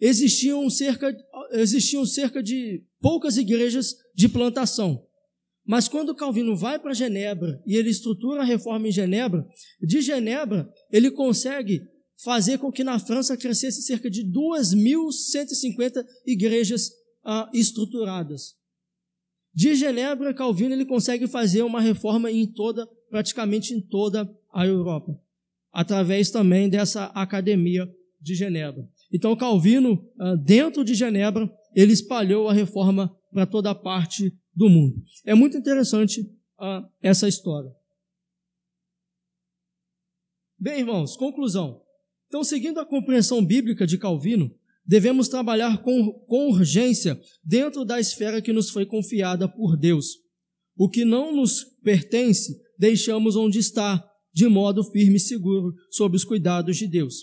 existiam 0.00 0.68
cerca, 0.68 1.16
existiam 1.52 2.04
cerca 2.04 2.42
de 2.42 2.84
poucas 3.00 3.36
igrejas 3.36 3.94
de 4.14 4.28
plantação. 4.28 5.04
Mas 5.66 5.88
quando 5.88 6.14
Calvino 6.14 6.56
vai 6.56 6.78
para 6.78 6.94
Genebra 6.94 7.62
e 7.66 7.76
ele 7.76 7.90
estrutura 7.90 8.40
a 8.40 8.44
reforma 8.44 8.88
em 8.88 8.92
Genebra, 8.92 9.46
de 9.80 10.00
Genebra 10.00 10.68
ele 10.90 11.10
consegue 11.10 11.82
fazer 12.22 12.58
com 12.58 12.72
que 12.72 12.82
na 12.82 12.98
França 12.98 13.36
crescesse 13.36 13.82
cerca 13.82 14.10
de 14.10 14.24
2.150 14.24 16.04
igrejas 16.26 16.90
ah, 17.24 17.50
estruturadas. 17.52 18.54
De 19.54 19.74
Genebra, 19.74 20.34
Calvino 20.34 20.72
ele 20.72 20.86
consegue 20.86 21.26
fazer 21.26 21.62
uma 21.62 21.80
reforma 21.80 22.30
em 22.30 22.46
toda, 22.46 22.88
praticamente 23.10 23.74
em 23.74 23.80
toda 23.80 24.28
a 24.52 24.66
Europa, 24.66 25.18
através 25.72 26.30
também 26.30 26.68
dessa 26.68 27.06
academia 27.06 27.88
de 28.20 28.34
Genebra. 28.34 28.88
Então 29.12 29.36
Calvino, 29.36 30.04
ah, 30.18 30.34
dentro 30.36 30.84
de 30.84 30.94
Genebra, 30.94 31.50
ele 31.74 31.92
espalhou 31.92 32.48
a 32.48 32.52
reforma 32.52 33.14
para 33.32 33.46
toda 33.46 33.74
parte 33.74 34.36
do 34.54 34.68
mundo. 34.68 35.02
É 35.24 35.34
muito 35.34 35.56
interessante 35.56 36.22
uh, 36.58 36.84
essa 37.00 37.28
história. 37.28 37.70
Bem, 40.58 40.80
irmãos, 40.80 41.16
conclusão. 41.16 41.80
Então, 42.26 42.42
seguindo 42.42 42.80
a 42.80 42.86
compreensão 42.86 43.44
bíblica 43.44 43.86
de 43.86 43.96
Calvino, 43.96 44.52
devemos 44.84 45.28
trabalhar 45.28 45.82
com, 45.82 46.12
com 46.26 46.48
urgência 46.48 47.20
dentro 47.44 47.84
da 47.84 48.00
esfera 48.00 48.42
que 48.42 48.52
nos 48.52 48.70
foi 48.70 48.84
confiada 48.84 49.48
por 49.48 49.76
Deus. 49.76 50.16
O 50.76 50.88
que 50.88 51.04
não 51.04 51.34
nos 51.34 51.62
pertence, 51.82 52.60
deixamos 52.78 53.36
onde 53.36 53.58
está, 53.58 54.04
de 54.32 54.46
modo 54.46 54.84
firme 54.84 55.16
e 55.16 55.20
seguro, 55.20 55.74
sob 55.90 56.16
os 56.16 56.24
cuidados 56.24 56.76
de 56.76 56.86
Deus. 56.86 57.16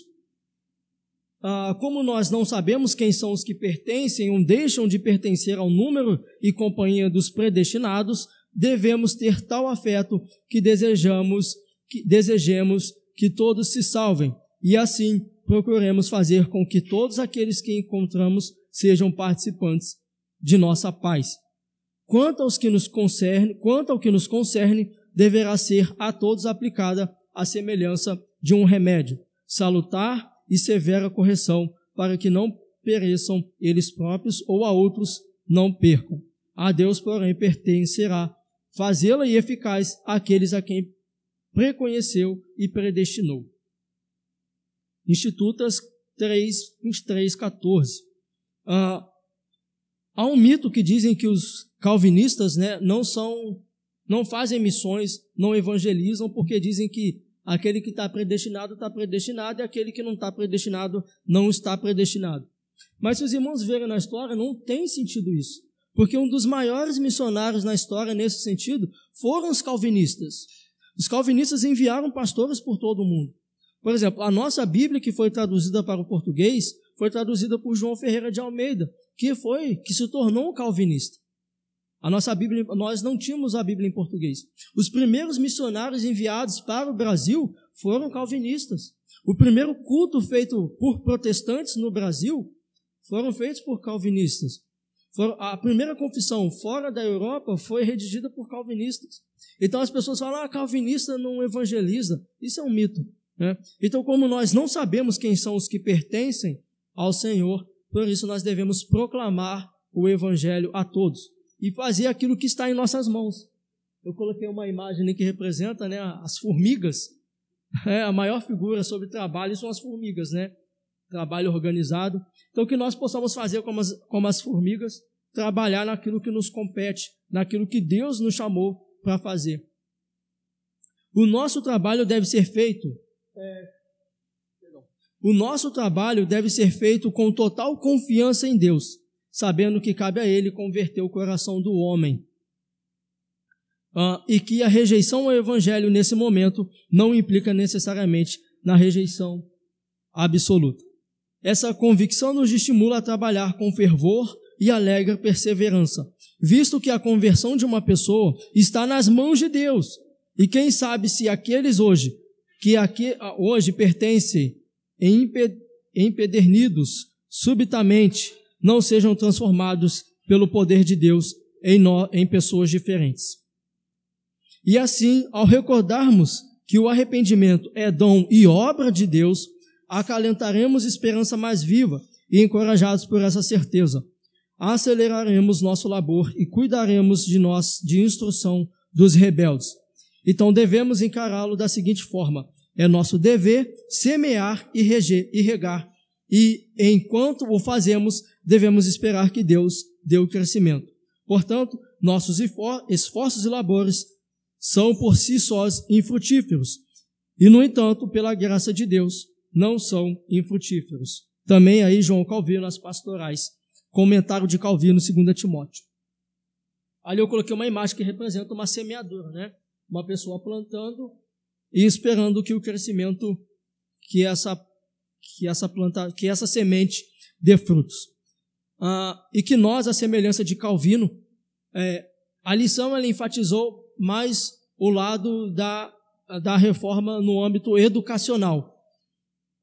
Ah, 1.42 1.76
como 1.80 2.02
nós 2.02 2.30
não 2.30 2.44
sabemos 2.44 2.94
quem 2.94 3.12
são 3.12 3.32
os 3.32 3.44
que 3.44 3.54
pertencem 3.54 4.30
ou 4.30 4.44
deixam 4.44 4.88
de 4.88 4.98
pertencer 4.98 5.58
ao 5.58 5.70
número 5.70 6.20
e 6.42 6.52
companhia 6.52 7.08
dos 7.08 7.30
predestinados, 7.30 8.26
devemos 8.52 9.14
ter 9.14 9.40
tal 9.42 9.68
afeto 9.68 10.20
que 10.48 10.60
desejamos 10.60 11.54
que 11.88 12.04
desejemos 12.04 12.92
que 13.14 13.30
todos 13.30 13.72
se 13.72 13.82
salvem 13.82 14.34
e 14.60 14.76
assim 14.76 15.20
procuremos 15.46 16.08
fazer 16.08 16.48
com 16.48 16.66
que 16.66 16.80
todos 16.80 17.20
aqueles 17.20 17.60
que 17.60 17.78
encontramos 17.78 18.52
sejam 18.72 19.12
participantes 19.12 19.94
de 20.40 20.58
nossa 20.58 20.90
paz. 20.90 21.36
Quanto 22.06 22.42
aos 22.42 22.58
que 22.58 22.68
nos 22.68 22.88
concerne, 22.88 23.54
quanto 23.60 23.92
ao 23.92 24.00
que 24.00 24.10
nos 24.10 24.26
concerne, 24.26 24.90
deverá 25.16 25.56
ser 25.56 25.90
a 25.98 26.12
todos 26.12 26.44
aplicada 26.44 27.10
a 27.34 27.46
semelhança 27.46 28.22
de 28.40 28.52
um 28.54 28.64
remédio 28.64 29.18
salutar 29.46 30.30
e 30.48 30.58
severa 30.58 31.08
correção, 31.08 31.72
para 31.94 32.18
que 32.18 32.28
não 32.28 32.56
pereçam 32.82 33.42
eles 33.60 33.90
próprios 33.90 34.44
ou 34.46 34.64
a 34.64 34.70
outros 34.70 35.20
não 35.48 35.72
percam. 35.72 36.22
A 36.54 36.70
Deus, 36.70 37.00
porém, 37.00 37.34
pertencerá 37.34 38.34
fazê-la 38.76 39.26
eficaz 39.26 39.96
àqueles 40.04 40.52
a 40.52 40.60
quem 40.60 40.94
preconheceu 41.52 42.42
e 42.58 42.68
predestinou. 42.68 43.48
Institutas 45.06 45.80
3, 46.16 46.76
23, 46.82 47.34
14. 47.34 48.02
Ah, 48.66 49.08
Há 50.16 50.24
um 50.24 50.34
mito 50.34 50.70
que 50.70 50.82
dizem 50.82 51.14
que 51.14 51.28
os 51.28 51.70
calvinistas 51.78 52.56
né, 52.56 52.80
não 52.80 53.04
são, 53.04 53.62
não 54.08 54.24
fazem 54.24 54.60
missões, 54.60 55.20
não 55.36 55.54
evangelizam, 55.54 56.28
porque 56.28 56.60
dizem 56.60 56.88
que 56.88 57.22
aquele 57.44 57.80
que 57.80 57.90
está 57.90 58.08
predestinado 58.08 58.74
está 58.74 58.90
predestinado 58.90 59.60
e 59.60 59.64
aquele 59.64 59.92
que 59.92 60.02
não 60.02 60.14
está 60.14 60.30
predestinado 60.30 61.02
não 61.26 61.50
está 61.50 61.76
predestinado. 61.76 62.46
Mas 63.00 63.18
se 63.18 63.24
os 63.24 63.32
irmãos 63.32 63.62
verem 63.62 63.86
na 63.86 63.96
história, 63.96 64.34
não 64.34 64.54
tem 64.54 64.86
sentido 64.86 65.32
isso. 65.32 65.62
Porque 65.94 66.16
um 66.18 66.28
dos 66.28 66.44
maiores 66.44 66.98
missionários 66.98 67.64
na 67.64 67.74
história 67.74 68.14
nesse 68.14 68.42
sentido 68.42 68.88
foram 69.18 69.50
os 69.50 69.62
calvinistas. 69.62 70.46
Os 70.98 71.08
calvinistas 71.08 71.64
enviaram 71.64 72.10
pastores 72.10 72.60
por 72.60 72.78
todo 72.78 73.02
o 73.02 73.04
mundo. 73.04 73.34
Por 73.82 73.94
exemplo, 73.94 74.22
a 74.22 74.30
nossa 74.30 74.66
Bíblia, 74.66 75.00
que 75.00 75.12
foi 75.12 75.30
traduzida 75.30 75.82
para 75.82 76.00
o 76.00 76.04
português, 76.04 76.72
foi 76.98 77.10
traduzida 77.10 77.58
por 77.58 77.74
João 77.74 77.96
Ferreira 77.96 78.32
de 78.32 78.40
Almeida, 78.40 78.90
que 79.16 79.34
foi, 79.34 79.76
que 79.76 79.94
se 79.94 80.08
tornou 80.08 80.50
um 80.50 80.54
calvinista. 80.54 81.16
A 82.06 82.10
nossa 82.10 82.32
Bíblia, 82.36 82.62
nós 82.76 83.02
não 83.02 83.18
tínhamos 83.18 83.56
a 83.56 83.64
Bíblia 83.64 83.88
em 83.88 83.92
português. 83.92 84.46
Os 84.76 84.88
primeiros 84.88 85.38
missionários 85.38 86.04
enviados 86.04 86.60
para 86.60 86.88
o 86.88 86.94
Brasil 86.94 87.52
foram 87.74 88.08
calvinistas. 88.08 88.94
O 89.24 89.34
primeiro 89.34 89.74
culto 89.74 90.20
feito 90.20 90.68
por 90.78 91.02
protestantes 91.02 91.74
no 91.74 91.90
Brasil 91.90 92.48
foram 93.08 93.32
feitos 93.32 93.60
por 93.60 93.80
calvinistas. 93.80 94.60
A 95.40 95.56
primeira 95.56 95.96
confissão 95.96 96.48
fora 96.48 96.92
da 96.92 97.02
Europa 97.02 97.56
foi 97.56 97.82
redigida 97.82 98.30
por 98.30 98.48
calvinistas. 98.48 99.20
Então 99.60 99.80
as 99.80 99.90
pessoas 99.90 100.20
falam, 100.20 100.42
ah, 100.42 100.48
calvinista 100.48 101.18
não 101.18 101.42
evangeliza. 101.42 102.24
Isso 102.40 102.60
é 102.60 102.62
um 102.62 102.70
mito. 102.70 103.04
Né? 103.36 103.58
Então, 103.82 104.04
como 104.04 104.28
nós 104.28 104.52
não 104.52 104.68
sabemos 104.68 105.18
quem 105.18 105.34
são 105.34 105.56
os 105.56 105.66
que 105.66 105.80
pertencem 105.80 106.62
ao 106.94 107.12
Senhor, 107.12 107.66
por 107.90 108.06
isso 108.06 108.28
nós 108.28 108.44
devemos 108.44 108.84
proclamar 108.84 109.68
o 109.92 110.08
evangelho 110.08 110.70
a 110.72 110.84
todos 110.84 111.34
e 111.60 111.72
fazer 111.72 112.06
aquilo 112.06 112.36
que 112.36 112.46
está 112.46 112.70
em 112.70 112.74
nossas 112.74 113.08
mãos. 113.08 113.48
Eu 114.04 114.14
coloquei 114.14 114.46
uma 114.46 114.68
imagem 114.68 115.14
que 115.14 115.24
representa 115.24 115.88
né, 115.88 115.98
as 116.00 116.38
formigas. 116.38 117.08
É, 117.84 118.02
a 118.02 118.12
maior 118.12 118.40
figura 118.40 118.84
sobre 118.84 119.08
trabalho 119.08 119.54
são 119.56 119.68
as 119.68 119.80
formigas, 119.80 120.30
né? 120.30 120.54
Trabalho 121.10 121.50
organizado. 121.50 122.24
Então, 122.50 122.64
que 122.64 122.76
nós 122.76 122.94
possamos 122.94 123.34
fazer 123.34 123.60
como 123.62 123.80
as, 123.80 123.92
como 124.06 124.28
as 124.28 124.40
formigas, 124.40 125.02
trabalhar 125.34 125.84
naquilo 125.84 126.20
que 126.20 126.30
nos 126.30 126.48
compete, 126.48 127.10
naquilo 127.28 127.66
que 127.66 127.80
Deus 127.80 128.20
nos 128.20 128.34
chamou 128.34 128.80
para 129.02 129.18
fazer. 129.18 129.68
O 131.12 131.26
nosso 131.26 131.60
trabalho 131.60 132.06
deve 132.06 132.24
ser 132.24 132.44
feito. 132.44 132.88
É, 133.36 133.76
o 135.22 135.32
nosso 135.32 135.72
trabalho 135.72 136.24
deve 136.24 136.48
ser 136.48 136.70
feito 136.70 137.10
com 137.10 137.32
total 137.32 137.78
confiança 137.80 138.46
em 138.46 138.56
Deus, 138.56 138.98
sabendo 139.36 139.82
que 139.82 139.92
cabe 139.92 140.18
a 140.18 140.26
Ele 140.26 140.50
converter 140.50 141.02
o 141.02 141.10
coração 141.10 141.60
do 141.60 141.74
homem. 141.74 142.24
Ah, 143.94 144.24
e 144.26 144.40
que 144.40 144.62
a 144.62 144.66
rejeição 144.66 145.28
ao 145.28 145.36
Evangelho 145.36 145.90
nesse 145.90 146.14
momento 146.14 146.66
não 146.90 147.14
implica 147.14 147.52
necessariamente 147.52 148.38
na 148.64 148.74
rejeição 148.76 149.46
absoluta. 150.10 150.82
Essa 151.42 151.74
convicção 151.74 152.32
nos 152.32 152.50
estimula 152.50 152.96
a 152.96 153.02
trabalhar 153.02 153.58
com 153.58 153.70
fervor 153.72 154.34
e 154.58 154.70
alegre 154.70 155.18
perseverança, 155.18 156.10
visto 156.40 156.80
que 156.80 156.88
a 156.88 156.98
conversão 156.98 157.58
de 157.58 157.66
uma 157.66 157.82
pessoa 157.82 158.34
está 158.54 158.86
nas 158.86 159.06
mãos 159.06 159.38
de 159.38 159.50
Deus. 159.50 159.98
E 160.38 160.48
quem 160.48 160.70
sabe 160.70 161.10
se 161.10 161.28
aqueles 161.28 161.78
hoje, 161.78 162.10
que 162.58 162.74
aqui, 162.74 163.14
hoje 163.36 163.70
pertencem 163.70 164.56
empedernidos 165.94 167.08
subitamente, 167.28 168.32
não 168.66 168.82
sejam 168.82 169.14
transformados 169.14 170.02
pelo 170.26 170.48
poder 170.48 170.82
de 170.82 170.96
Deus 170.96 171.36
em, 171.62 171.78
nós, 171.78 172.08
em 172.12 172.26
pessoas 172.26 172.68
diferentes. 172.68 173.36
E 174.64 174.76
assim, 174.76 175.24
ao 175.32 175.46
recordarmos 175.46 176.42
que 176.66 176.76
o 176.76 176.88
arrependimento 176.88 177.70
é 177.76 177.92
dom 177.92 178.26
e 178.28 178.44
obra 178.44 178.90
de 178.90 179.06
Deus, 179.06 179.46
acalentaremos 179.88 180.84
esperança 180.84 181.36
mais 181.36 181.62
viva 181.62 182.02
e 182.28 182.42
encorajados 182.42 183.06
por 183.06 183.22
essa 183.22 183.40
certeza, 183.40 184.04
aceleraremos 184.58 185.62
nosso 185.62 185.86
labor 185.86 186.32
e 186.36 186.44
cuidaremos 186.44 187.24
de 187.24 187.38
nós 187.38 187.78
de 187.84 188.00
instrução 188.00 188.68
dos 188.92 189.14
rebeldes. 189.14 189.68
Então 190.26 190.52
devemos 190.52 191.00
encará-lo 191.00 191.54
da 191.54 191.68
seguinte 191.68 192.02
forma: 192.02 192.44
é 192.76 192.88
nosso 192.88 193.16
dever 193.16 193.72
semear 193.88 194.68
e, 194.74 194.82
reger, 194.82 195.30
e 195.32 195.40
regar, 195.40 195.88
e 196.30 196.66
enquanto 196.78 197.48
o 197.48 197.58
fazemos, 197.58 198.22
devemos 198.46 198.86
esperar 198.86 199.30
que 199.30 199.42
Deus 199.42 199.82
dê 200.04 200.16
o 200.18 200.28
crescimento. 200.28 200.86
Portanto, 201.26 201.76
nossos 202.00 202.38
esforços 202.38 203.44
e 203.44 203.48
labores 203.48 204.06
são 204.58 204.94
por 204.94 205.16
si 205.16 205.40
sós 205.40 205.84
infrutíferos, 205.90 206.78
e 207.38 207.50
no 207.50 207.62
entanto, 207.62 208.08
pela 208.08 208.34
graça 208.34 208.72
de 208.72 208.86
Deus, 208.86 209.26
não 209.52 209.78
são 209.78 210.16
infrutíferos. 210.30 211.26
Também 211.44 211.82
aí 211.82 212.00
João 212.00 212.24
Calvino 212.24 212.62
nas 212.62 212.78
pastorais, 212.78 213.50
comentário 213.90 214.46
de 214.46 214.58
Calvino, 214.58 214.98
2 214.98 215.34
Timóteo. 215.34 215.84
Ali 217.04 217.20
eu 217.20 217.28
coloquei 217.28 217.54
uma 217.54 217.66
imagem 217.66 217.96
que 217.96 218.02
representa 218.02 218.52
uma 218.52 218.66
semeadura, 218.66 219.30
né? 219.30 219.52
Uma 219.88 220.04
pessoa 220.04 220.42
plantando 220.42 221.12
e 221.72 221.84
esperando 221.84 222.42
que 222.42 222.54
o 222.54 222.60
crescimento, 222.60 223.38
que 224.02 224.24
essa, 224.24 224.58
que 225.20 225.46
essa 225.46 225.68
planta, 225.68 226.10
que 226.12 226.26
essa 226.26 226.46
semente 226.46 227.04
dê 227.40 227.56
frutos. 227.56 228.15
Ah, 228.80 229.20
e 229.32 229.42
que 229.42 229.56
nós, 229.56 229.88
a 229.88 229.92
semelhança 229.92 230.44
de 230.44 230.56
Calvino, 230.56 231.10
é, 231.74 232.06
a 232.44 232.54
lição 232.54 232.96
ela 232.96 233.06
enfatizou 233.06 233.84
mais 233.98 234.52
o 234.78 234.90
lado 234.90 235.52
da, 235.52 235.92
da 236.42 236.56
reforma 236.56 237.20
no 237.20 237.42
âmbito 237.42 237.78
educacional. 237.78 238.74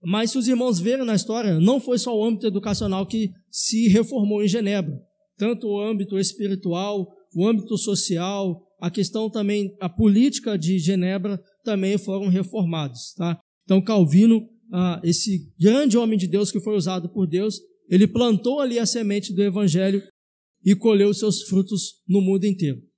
Mas 0.03 0.31
se 0.31 0.37
os 0.37 0.47
irmãos 0.47 0.79
verem 0.79 1.05
na 1.05 1.15
história, 1.15 1.59
não 1.59 1.79
foi 1.79 1.97
só 1.97 2.17
o 2.17 2.25
âmbito 2.25 2.45
educacional 2.45 3.05
que 3.05 3.31
se 3.49 3.87
reformou 3.87 4.43
em 4.43 4.47
Genebra. 4.47 4.99
Tanto 5.37 5.67
o 5.67 5.79
âmbito 5.79 6.19
espiritual, 6.19 7.07
o 7.35 7.47
âmbito 7.47 7.77
social, 7.77 8.61
a 8.81 8.91
questão 8.91 9.29
também, 9.29 9.73
a 9.79 9.87
política 9.87 10.57
de 10.57 10.77
Genebra 10.77 11.41
também 11.63 11.97
foram 11.97 12.27
reformados. 12.27 13.13
Tá? 13.15 13.39
Então 13.63 13.81
Calvino, 13.81 14.45
ah, 14.73 14.99
esse 15.03 15.53
grande 15.57 15.97
homem 15.97 16.17
de 16.17 16.27
Deus 16.27 16.51
que 16.51 16.59
foi 16.59 16.75
usado 16.75 17.07
por 17.07 17.25
Deus, 17.25 17.59
ele 17.93 18.07
plantou 18.07 18.59
ali 18.59 18.79
a 18.79 18.87
semente 18.87 19.31
do 19.31 19.43
evangelho 19.43 20.01
e 20.65 20.73
colheu 20.73 21.13
seus 21.13 21.43
frutos 21.43 22.01
no 22.07 22.21
mundo 22.21 22.43
inteiro. 22.43 22.81